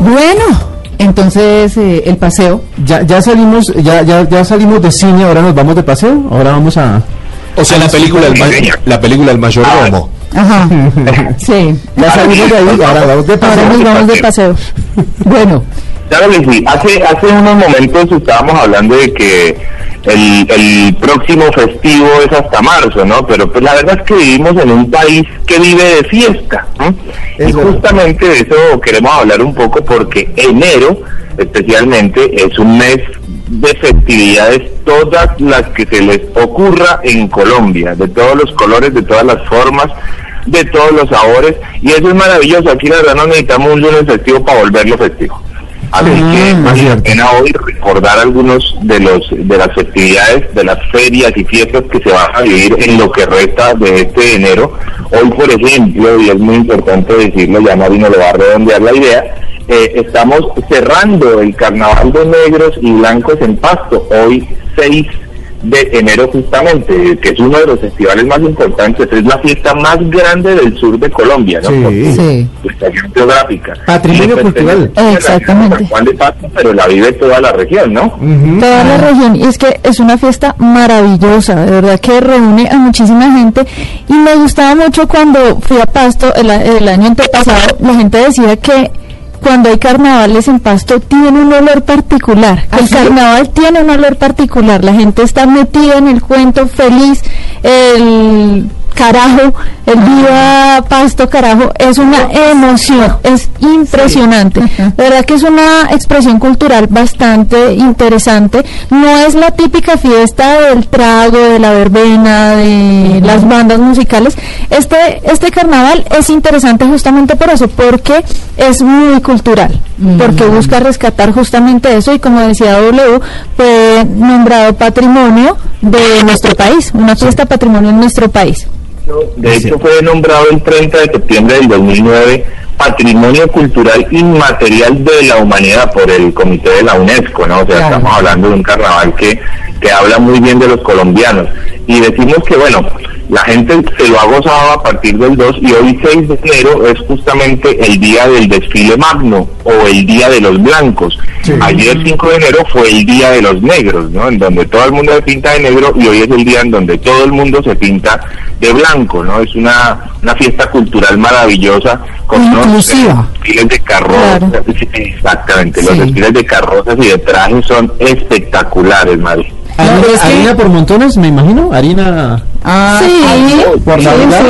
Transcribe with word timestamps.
Bueno, 0.00 0.44
entonces 0.98 1.76
eh, 1.76 2.02
el 2.06 2.16
paseo. 2.16 2.62
Ya, 2.84 3.02
ya 3.02 3.20
salimos, 3.20 3.72
ya, 3.82 4.02
ya, 4.02 4.28
ya 4.28 4.44
salimos 4.44 4.80
de 4.82 4.90
cine, 4.90 5.24
ahora 5.24 5.42
nos 5.42 5.54
vamos 5.54 5.76
de 5.76 5.82
paseo, 5.82 6.24
ahora 6.30 6.52
vamos 6.52 6.76
a. 6.76 7.02
O 7.56 7.64
sea, 7.64 7.78
la 7.78 7.88
película, 7.88 8.28
la 8.86 9.00
película 9.00 9.32
El 9.32 9.38
Mayordomo. 9.38 10.10
Ajá. 10.34 10.68
Sí. 11.38 11.74
Ya 11.96 12.10
salimos 12.12 12.50
de 12.50 12.56
ahí, 12.56 12.82
ahora 12.82 13.04
vamos 13.04 13.26
de 13.26 13.36
paseo. 13.36 13.62
Ahora 13.62 13.76
nos 13.76 13.84
vamos 13.84 14.06
de 14.06 14.22
paseo. 14.22 14.54
Bueno, 15.24 15.62
Claro 16.10 16.28
que 16.28 16.52
sí. 16.52 16.64
Hace, 16.66 17.02
hace 17.04 17.26
unos 17.28 17.54
momentos 17.54 18.10
estábamos 18.10 18.60
hablando 18.60 18.96
de 18.96 19.12
que 19.14 19.56
el, 20.02 20.50
el 20.50 20.96
próximo 20.96 21.44
festivo 21.52 22.08
es 22.26 22.32
hasta 22.32 22.60
marzo, 22.60 23.04
¿no? 23.04 23.24
Pero 23.28 23.50
pues 23.50 23.62
la 23.62 23.74
verdad 23.74 24.00
es 24.00 24.06
que 24.06 24.14
vivimos 24.14 24.60
en 24.60 24.72
un 24.72 24.90
país 24.90 25.22
que 25.46 25.60
vive 25.60 25.84
de 25.84 26.04
fiesta. 26.08 26.66
¿no? 26.80 26.92
Y 27.46 27.52
justamente 27.52 28.28
de 28.28 28.38
eso 28.40 28.80
queremos 28.80 29.12
hablar 29.12 29.40
un 29.40 29.54
poco 29.54 29.84
porque 29.84 30.28
enero 30.34 31.00
especialmente 31.38 32.44
es 32.44 32.58
un 32.58 32.76
mes 32.76 32.98
de 33.46 33.68
festividades 33.76 34.62
todas 34.84 35.40
las 35.40 35.62
que 35.68 35.86
se 35.86 36.02
les 36.02 36.22
ocurra 36.34 37.00
en 37.04 37.28
Colombia, 37.28 37.94
de 37.94 38.08
todos 38.08 38.34
los 38.34 38.52
colores, 38.54 38.92
de 38.92 39.02
todas 39.02 39.24
las 39.24 39.48
formas, 39.48 39.86
de 40.46 40.64
todos 40.64 40.90
los 40.90 41.08
sabores, 41.08 41.54
y 41.80 41.90
eso 41.90 42.08
es 42.08 42.14
maravilloso. 42.14 42.70
Aquí 42.70 42.88
la 42.88 42.96
verdad 42.96 43.14
no 43.14 43.26
necesitamos 43.28 43.74
un 43.74 43.80
lunes 43.80 44.06
festivo 44.06 44.44
para 44.44 44.60
volverlo 44.60 44.98
festivo. 44.98 45.40
Así 45.92 46.04
que 46.06 46.20
Ah, 46.20 46.60
vale 46.62 46.62
la 46.62 46.74
cierto. 46.74 47.02
pena 47.02 47.30
hoy 47.32 47.52
recordar 47.52 48.18
algunos 48.20 48.76
de 48.82 49.00
los 49.00 49.28
de 49.30 49.56
las 49.58 49.74
festividades, 49.74 50.54
de 50.54 50.64
las 50.64 50.78
ferias 50.92 51.32
y 51.36 51.44
fiestas 51.44 51.82
que 51.90 51.98
se 51.98 52.10
van 52.12 52.28
a 52.34 52.42
vivir 52.42 52.76
en 52.78 52.98
lo 52.98 53.10
que 53.10 53.26
resta 53.26 53.74
de 53.74 54.02
este 54.02 54.34
enero. 54.36 54.72
Hoy, 55.10 55.30
por 55.30 55.50
ejemplo, 55.50 56.20
y 56.20 56.28
es 56.30 56.38
muy 56.38 56.54
importante 56.56 57.12
decirlo, 57.14 57.60
ya 57.60 57.74
Marino 57.76 58.08
lo 58.08 58.18
va 58.18 58.30
a 58.30 58.32
redondear 58.34 58.80
la 58.82 58.94
idea, 58.94 59.24
eh, 59.66 59.92
estamos 59.96 60.40
cerrando 60.68 61.40
el 61.40 61.54
Carnaval 61.56 62.12
de 62.12 62.26
Negros 62.26 62.78
y 62.80 62.92
Blancos 62.92 63.36
en 63.40 63.56
Pasto, 63.56 64.06
hoy 64.10 64.48
6 64.76 65.06
de 65.62 65.90
enero 65.92 66.28
justamente, 66.32 67.18
que 67.18 67.28
es 67.30 67.38
uno 67.38 67.58
de 67.58 67.66
los 67.66 67.80
festivales 67.80 68.24
más 68.26 68.38
importantes, 68.40 69.08
es 69.12 69.24
la 69.24 69.38
fiesta 69.38 69.74
más 69.74 69.98
grande 70.10 70.54
del 70.54 70.76
sur 70.78 70.98
de 70.98 71.10
Colombia, 71.10 71.60
¿no? 71.62 71.68
Sí. 71.68 71.74
Por 72.62 72.72
su 72.72 72.78
Sí. 72.86 73.08
geográfica. 73.14 73.74
Patrimonio 73.86 74.40
cultural. 74.40 74.90
Exactamente. 75.14 75.86
Juan 75.86 76.04
de 76.04 76.14
Pasto, 76.14 76.48
pero 76.54 76.72
la 76.72 76.86
vive 76.86 77.12
toda 77.12 77.40
la 77.40 77.52
región, 77.52 77.92
¿no? 77.92 78.04
Ujú. 78.06 78.58
toda 78.60 78.84
la 78.84 78.98
región. 78.98 79.36
Y 79.36 79.44
es 79.44 79.58
que 79.58 79.78
es 79.82 80.00
una 80.00 80.16
fiesta 80.16 80.54
maravillosa, 80.58 81.54
de 81.64 81.70
verdad 81.70 82.00
que 82.00 82.20
reúne 82.20 82.68
a 82.70 82.76
muchísima 82.76 83.30
gente. 83.36 83.66
Y 84.08 84.12
me 84.14 84.34
gustaba 84.36 84.74
mucho 84.74 85.06
cuando 85.06 85.60
fui 85.60 85.78
a 85.78 85.86
Pasto 85.86 86.34
el, 86.34 86.50
el 86.50 86.88
año 86.88 87.08
antepasado, 87.08 87.76
la 87.80 87.94
gente 87.94 88.18
decía 88.18 88.56
que 88.56 88.90
cuando 89.40 89.70
hay 89.70 89.78
carnavales 89.78 90.48
en 90.48 90.60
Pasto 90.60 91.00
tiene 91.00 91.40
un 91.40 91.52
olor 91.52 91.82
particular. 91.82 92.66
¿Ah, 92.70 92.78
el 92.78 92.88
sí? 92.88 92.94
carnaval 92.94 93.50
tiene 93.50 93.82
un 93.82 93.90
olor 93.90 94.16
particular. 94.16 94.84
La 94.84 94.94
gente 94.94 95.22
está 95.22 95.46
metida 95.46 95.98
en 95.98 96.08
el 96.08 96.22
cuento, 96.22 96.66
feliz. 96.68 97.22
El 97.62 98.70
carajo, 99.00 99.54
el 99.86 99.98
viva 99.98 100.84
Pasto 100.88 101.28
carajo, 101.28 101.72
es 101.78 101.96
una 101.98 102.28
emoción, 102.50 103.16
es 103.22 103.48
impresionante. 103.60 104.60
De 104.60 104.92
verdad 104.96 105.24
que 105.24 105.34
es 105.34 105.42
una 105.42 105.88
expresión 105.90 106.38
cultural 106.38 106.86
bastante 106.88 107.74
interesante. 107.74 108.64
No 108.90 109.08
es 109.26 109.34
la 109.34 109.52
típica 109.52 109.96
fiesta 109.96 110.60
del 110.60 110.86
trago, 110.88 111.38
de 111.38 111.58
la 111.58 111.72
verbena, 111.72 112.56
de 112.56 113.20
las 113.24 113.48
bandas 113.48 113.78
musicales. 113.78 114.36
Este, 114.68 115.20
este 115.24 115.50
carnaval 115.50 116.04
es 116.18 116.28
interesante 116.28 116.84
justamente 116.84 117.36
por 117.36 117.48
eso, 117.48 117.68
porque 117.68 118.22
es 118.58 118.82
muy 118.82 119.20
cultural, 119.22 119.80
porque 120.18 120.44
busca 120.44 120.80
rescatar 120.80 121.32
justamente 121.32 121.96
eso 121.96 122.12
y 122.12 122.18
como 122.18 122.40
decía 122.40 122.78
W, 122.78 123.20
fue 123.56 124.04
nombrado 124.04 124.74
patrimonio 124.74 125.56
de 125.80 126.22
nuestro 126.24 126.54
país, 126.54 126.90
una 126.92 127.16
fiesta 127.16 127.46
patrimonio 127.46 127.90
en 127.90 127.98
nuestro 127.98 128.30
país. 128.30 128.66
De 129.36 129.56
hecho, 129.56 129.78
fue 129.78 130.02
nombrado 130.02 130.44
el 130.50 130.62
30 130.62 130.98
de 130.98 131.04
septiembre 131.06 131.56
del 131.56 131.68
2009 131.68 132.44
Patrimonio 132.76 133.46
Cultural 133.48 134.06
Inmaterial 134.10 135.04
de 135.04 135.22
la 135.24 135.36
Humanidad 135.36 135.92
por 135.92 136.10
el 136.10 136.32
Comité 136.32 136.70
de 136.70 136.82
la 136.82 136.94
UNESCO, 136.94 137.46
¿no? 137.46 137.56
O 137.60 137.66
sea, 137.66 137.76
Claro. 137.76 137.84
estamos 137.96 138.16
hablando 138.16 138.48
de 138.48 138.54
un 138.54 138.62
carnaval 138.62 139.14
que, 139.14 139.38
que 139.80 139.90
habla 139.90 140.18
muy 140.18 140.40
bien 140.40 140.58
de 140.58 140.68
los 140.68 140.80
colombianos. 140.80 141.48
Y 141.86 142.00
decimos 142.00 142.38
que, 142.46 142.56
bueno, 142.56 142.86
la 143.30 143.42
gente 143.44 143.80
se 143.96 144.08
lo 144.08 144.18
ha 144.20 144.24
gozado 144.24 144.72
a 144.72 144.82
partir 144.82 145.16
del 145.16 145.36
2 145.36 145.56
y 145.60 145.72
hoy 145.72 145.98
6 146.02 146.28
de 146.28 146.38
enero 146.42 146.86
es 146.86 146.98
justamente 147.06 147.78
el 147.86 147.98
día 148.00 148.26
del 148.28 148.48
desfile 148.48 148.96
magno 148.96 149.48
o 149.64 149.72
el 149.86 150.04
día 150.04 150.28
de 150.28 150.40
los 150.40 150.60
blancos. 150.62 151.18
Sí. 151.42 151.52
Ayer 151.60 151.96
5 152.04 152.28
de 152.28 152.36
enero 152.36 152.58
fue 152.72 152.90
el 152.90 153.06
día 153.06 153.30
de 153.30 153.42
los 153.42 153.62
negros, 153.62 154.10
¿no? 154.10 154.28
En 154.28 154.38
donde 154.38 154.66
todo 154.66 154.84
el 154.84 154.92
mundo 154.92 155.14
se 155.14 155.22
pinta 155.22 155.52
de 155.52 155.60
negro 155.60 155.92
y 155.96 156.06
hoy 156.08 156.18
es 156.22 156.30
el 156.30 156.44
día 156.44 156.60
en 156.60 156.70
donde 156.70 156.98
todo 156.98 157.24
el 157.24 157.32
mundo 157.32 157.62
se 157.62 157.74
pinta 157.76 158.20
de 158.60 158.72
blanco, 158.72 159.24
¿no? 159.24 159.40
Es 159.40 159.54
una, 159.54 160.10
una 160.22 160.34
fiesta 160.34 160.70
cultural 160.70 161.16
maravillosa 161.16 162.00
con 162.26 162.42
unos 162.42 162.66
Inclusiva. 162.66 163.12
eh, 163.12 163.38
desfiles 163.38 163.68
de 163.68 163.80
carrozas, 163.80 164.38
Claro. 164.38 164.64
sí, 164.78 164.88
exactamente, 164.92 165.82
los 165.82 165.98
desfiles 165.98 166.32
de 166.34 166.44
carrozas 166.44 166.96
y 166.98 167.08
de 167.08 167.18
trajes 167.18 167.64
son 167.66 167.92
espectaculares, 167.98 169.18
Mari. 169.18 169.52
Harina, 169.76 169.96
No, 169.96 170.48
que- 170.50 170.54
por 170.54 170.68
montones, 170.68 171.16
me 171.16 171.28
imagino. 171.28 171.72
Harina. 171.72 172.42
sí, 173.00 173.22
por 173.84 174.00
sí, 174.00 174.06
Navidad. 174.06 174.40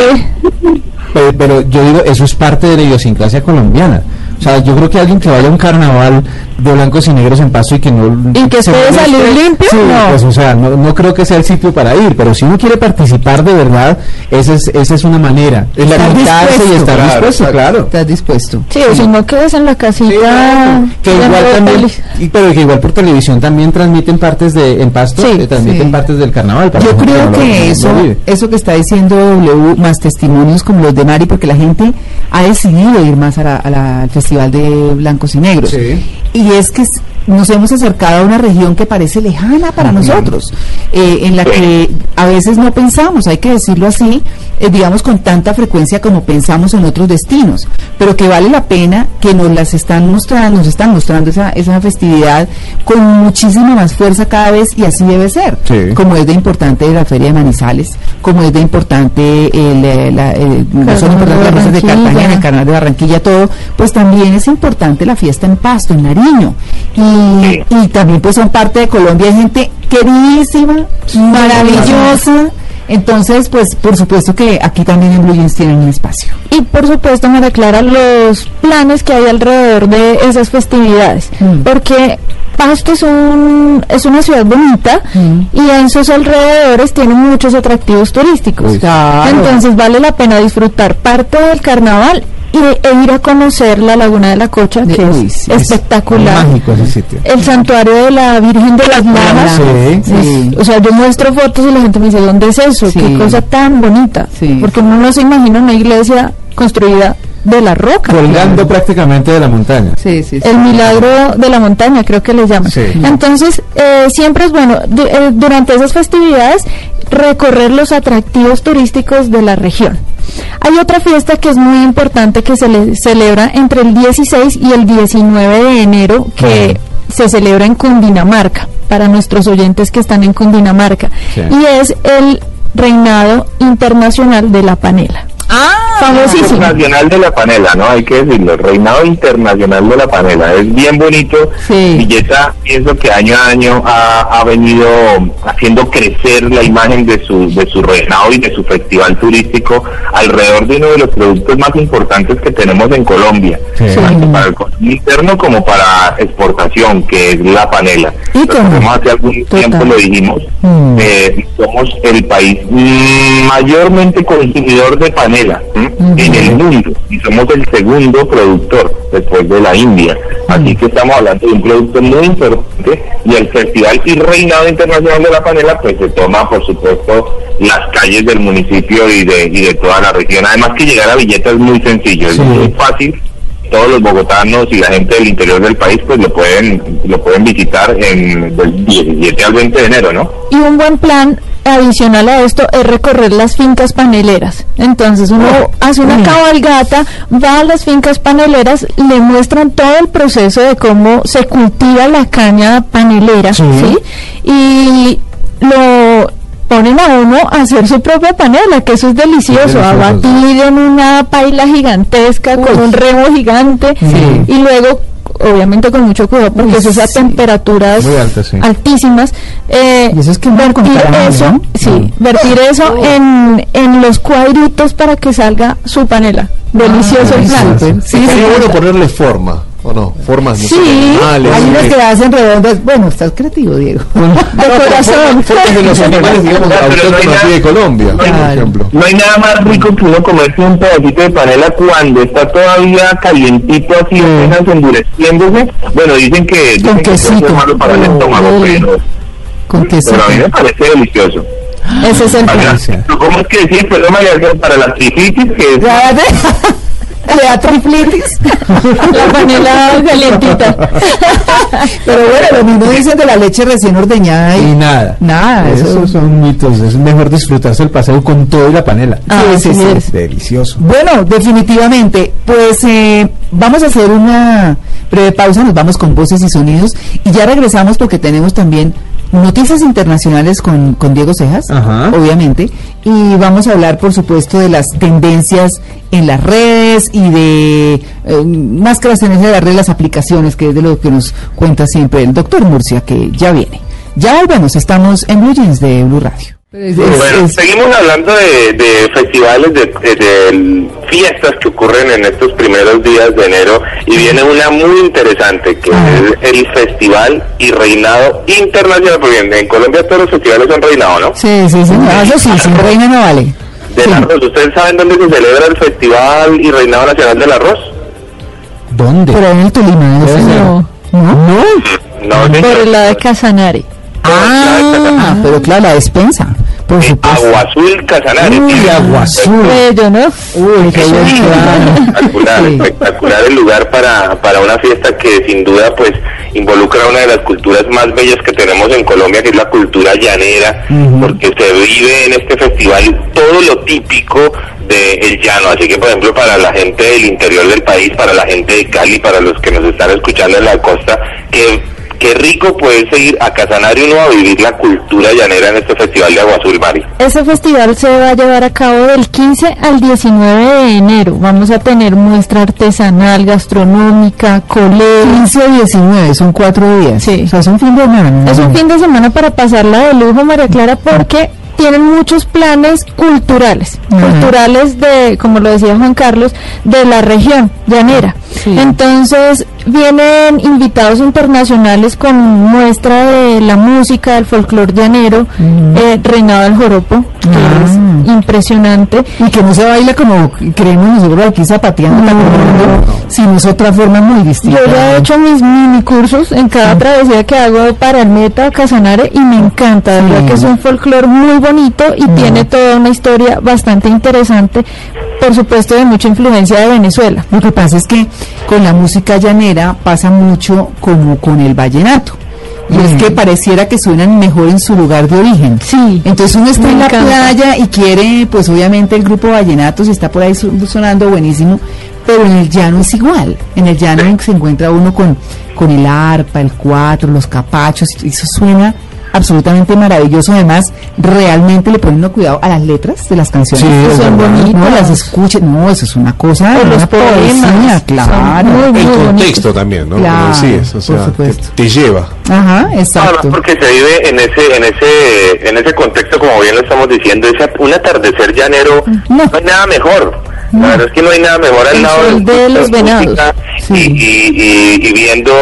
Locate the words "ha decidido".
32.31-33.05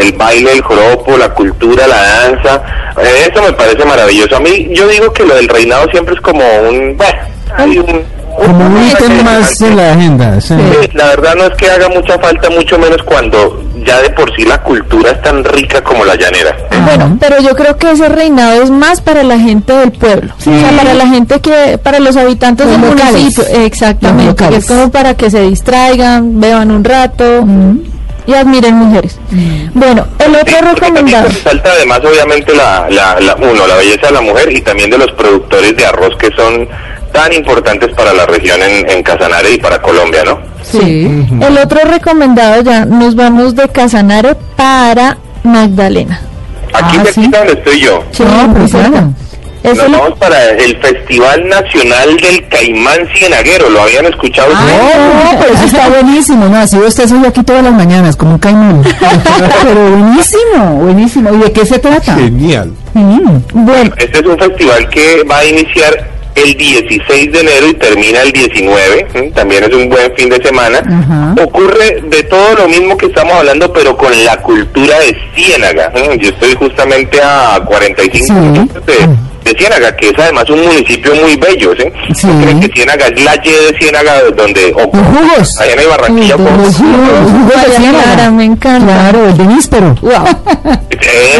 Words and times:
el 0.00 0.12
baile, 0.12 0.52
el 0.52 0.62
joropo, 0.62 1.16
la 1.16 1.28
cultura, 1.30 1.86
la 1.86 2.02
danza, 2.02 2.62
eh, 3.02 3.28
eso 3.32 3.42
me 3.42 3.52
parece 3.52 3.84
maravilloso. 3.84 4.36
A 4.36 4.40
mí 4.40 4.68
yo 4.72 4.86
digo 4.88 5.12
que 5.12 5.24
lo 5.24 5.34
del 5.34 5.48
reinado 5.48 5.88
siempre 5.90 6.14
es 6.14 6.20
como 6.20 6.44
un, 6.68 6.96
bueno, 6.96 7.18
hay 7.56 7.78
un, 7.78 8.04
Como 8.36 8.66
un 8.66 8.86
ítem 8.88 9.24
más 9.24 9.60
en 9.60 9.76
la 9.76 9.92
agenda. 9.92 10.40
sí. 10.40 10.54
Sí, 10.54 10.88
la 10.94 11.06
verdad 11.08 11.34
no 11.36 11.44
es 11.46 11.54
que 11.56 11.70
haga 11.70 11.88
mucha 11.88 12.18
falta, 12.18 12.50
mucho 12.50 12.78
menos 12.78 13.02
cuando 13.04 13.62
ya 13.84 14.00
de 14.00 14.10
por 14.10 14.34
sí 14.36 14.44
la 14.44 14.62
cultura 14.62 15.12
es 15.12 15.22
tan 15.22 15.44
rica 15.44 15.82
como 15.82 16.04
la 16.04 16.14
llanera. 16.16 16.56
Bueno, 16.84 17.16
pero 17.20 17.40
yo 17.40 17.54
creo 17.54 17.76
que 17.76 17.90
ese 17.92 18.08
reinado 18.08 18.62
es 18.62 18.70
más 18.70 19.00
para 19.00 19.22
la 19.22 19.38
gente 19.38 19.72
del 19.72 19.92
pueblo, 19.92 20.32
o 20.38 20.42
sea, 20.42 20.70
para 20.76 20.94
la 20.94 21.06
gente 21.06 21.40
que, 21.40 21.78
para 21.82 21.98
los 22.00 22.16
habitantes 22.16 22.66
Los 22.66 22.80
del 22.80 22.90
locales. 22.90 23.12
municipio, 23.14 23.44
exactamente, 23.64 24.48
que 24.48 24.56
es 24.56 24.66
como 24.66 24.90
para 24.90 25.14
que 25.14 25.30
se 25.30 25.40
distraigan, 25.42 26.40
beban 26.40 26.70
un 26.70 26.84
rato 26.84 27.44
y 28.26 28.34
admiren 28.34 28.74
mujeres. 28.76 29.18
Bueno, 29.74 30.06
el 30.18 30.34
otro 30.36 30.54
Sí, 30.58 30.64
recomendado, 30.74 31.28
resalta 31.28 31.70
además 31.72 32.00
obviamente 32.04 32.54
la, 32.54 32.86
la, 32.90 33.18
la- 33.20 33.34
uno, 33.36 33.66
la 33.66 33.76
belleza 33.76 34.06
de 34.08 34.12
la 34.12 34.20
mujer 34.20 34.52
y 34.52 34.60
también 34.60 34.90
de 34.90 34.98
los 34.98 35.10
productores 35.12 35.76
de 35.76 35.84
arroz 35.86 36.16
que 36.18 36.30
son 36.36 36.68
tan 37.12 37.32
importantes 37.32 37.90
para 37.94 38.12
la 38.12 38.26
región 38.26 38.60
en, 38.62 38.88
en 38.90 39.02
Casanare 39.02 39.52
y 39.52 39.58
para 39.58 39.80
Colombia, 39.80 40.22
¿no? 40.24 40.38
Sí. 40.62 41.26
el 41.40 41.58
otro 41.58 41.80
recomendado 41.84 42.62
ya 42.62 42.84
nos 42.84 43.14
vamos 43.14 43.54
de 43.54 43.68
Casanare 43.68 44.34
para 44.56 45.18
Magdalena. 45.42 46.20
Aquí 46.72 46.96
Ah, 46.98 47.04
¿sí? 47.12 47.22
donde 47.28 47.52
estoy 47.52 47.80
yo. 47.80 48.02
Sí, 48.12 48.22
No, 48.24 48.54
pues 48.54 48.70
claro. 48.70 49.12
Nos 49.64 49.78
el- 49.78 49.92
vamos 49.92 50.18
para 50.18 50.50
el 50.50 50.76
Festival 50.80 51.48
Nacional 51.48 52.16
del 52.16 52.48
Caimán 52.48 52.98
Cienaguero, 53.14 53.70
¿lo 53.70 53.82
habían 53.82 54.06
escuchado? 54.06 54.48
Ah, 54.56 54.64
no, 55.32 55.38
pero 55.38 55.54
eso 55.54 55.64
está 55.66 55.88
buenísimo, 55.88 56.46
¿no? 56.48 56.56
Así 56.56 56.76
usted 56.78 57.06
soy 57.08 57.24
aquí 57.26 57.42
todas 57.44 57.62
las 57.62 57.72
mañanas, 57.72 58.16
como 58.16 58.32
un 58.32 58.38
caimán. 58.38 58.82
pero 59.62 59.90
buenísimo, 59.90 60.74
buenísimo. 60.80 61.34
¿Y 61.34 61.38
de 61.38 61.52
qué 61.52 61.64
se 61.66 61.78
trata? 61.78 62.14
Genial. 62.14 62.72
Mm. 62.94 63.38
bueno, 63.52 63.94
Este 63.98 64.18
es 64.18 64.26
un 64.26 64.38
festival 64.38 64.88
que 64.88 65.22
va 65.30 65.38
a 65.38 65.44
iniciar 65.44 66.08
el 66.34 66.54
16 66.56 67.32
de 67.32 67.40
enero 67.40 67.68
y 67.68 67.74
termina 67.74 68.22
el 68.22 68.32
19, 68.32 69.06
¿m? 69.14 69.30
también 69.32 69.64
es 69.64 69.74
un 69.74 69.88
buen 69.88 70.12
fin 70.16 70.28
de 70.28 70.42
semana. 70.42 71.34
Ocurre 71.42 72.02
de 72.06 72.22
todo 72.24 72.54
lo 72.56 72.68
mismo 72.68 72.96
que 72.96 73.06
estamos 73.06 73.34
hablando, 73.34 73.72
pero 73.72 73.96
con 73.96 74.12
la 74.24 74.36
cultura 74.42 74.98
de 75.00 75.16
Ciénaga. 75.34 75.92
Yo 76.18 76.28
estoy 76.30 76.54
justamente 76.54 77.20
a 77.22 77.60
45 77.64 78.26
Sí. 78.26 78.32
minutos 78.32 78.86
de, 78.86 78.94
de 79.44 79.50
Ciénaga, 79.58 79.94
que 79.96 80.08
es 80.08 80.14
además 80.18 80.48
un 80.50 80.60
municipio 80.62 81.14
muy 81.16 81.36
bello. 81.36 81.72
¿sí? 81.76 81.84
Sí. 82.14 82.26
¿No 82.26 82.42
creen 82.42 82.60
que 82.60 82.68
Ciénaga 82.68 83.06
es 83.08 83.22
la 83.24 83.34
Y 83.36 83.50
de 83.50 83.78
Ciénaga 83.78 84.20
donde 84.36 84.70
Los 84.72 85.06
jugos. 85.06 85.60
allá 85.60 85.82
en 85.82 85.88
Barranquilla? 85.88 86.36
Jugos, 86.36 86.52
los 86.58 86.76
jugos 86.76 87.48
de 87.48 87.54
Vaya, 87.56 87.76
ciénaga. 87.76 88.02
Clara, 88.04 88.30
me 88.30 88.44
encanta. 88.44 88.86
Claro, 88.86 89.28
el 89.28 89.36
de 89.36 89.44
níspero. 89.46 89.94
wow. 90.02 90.24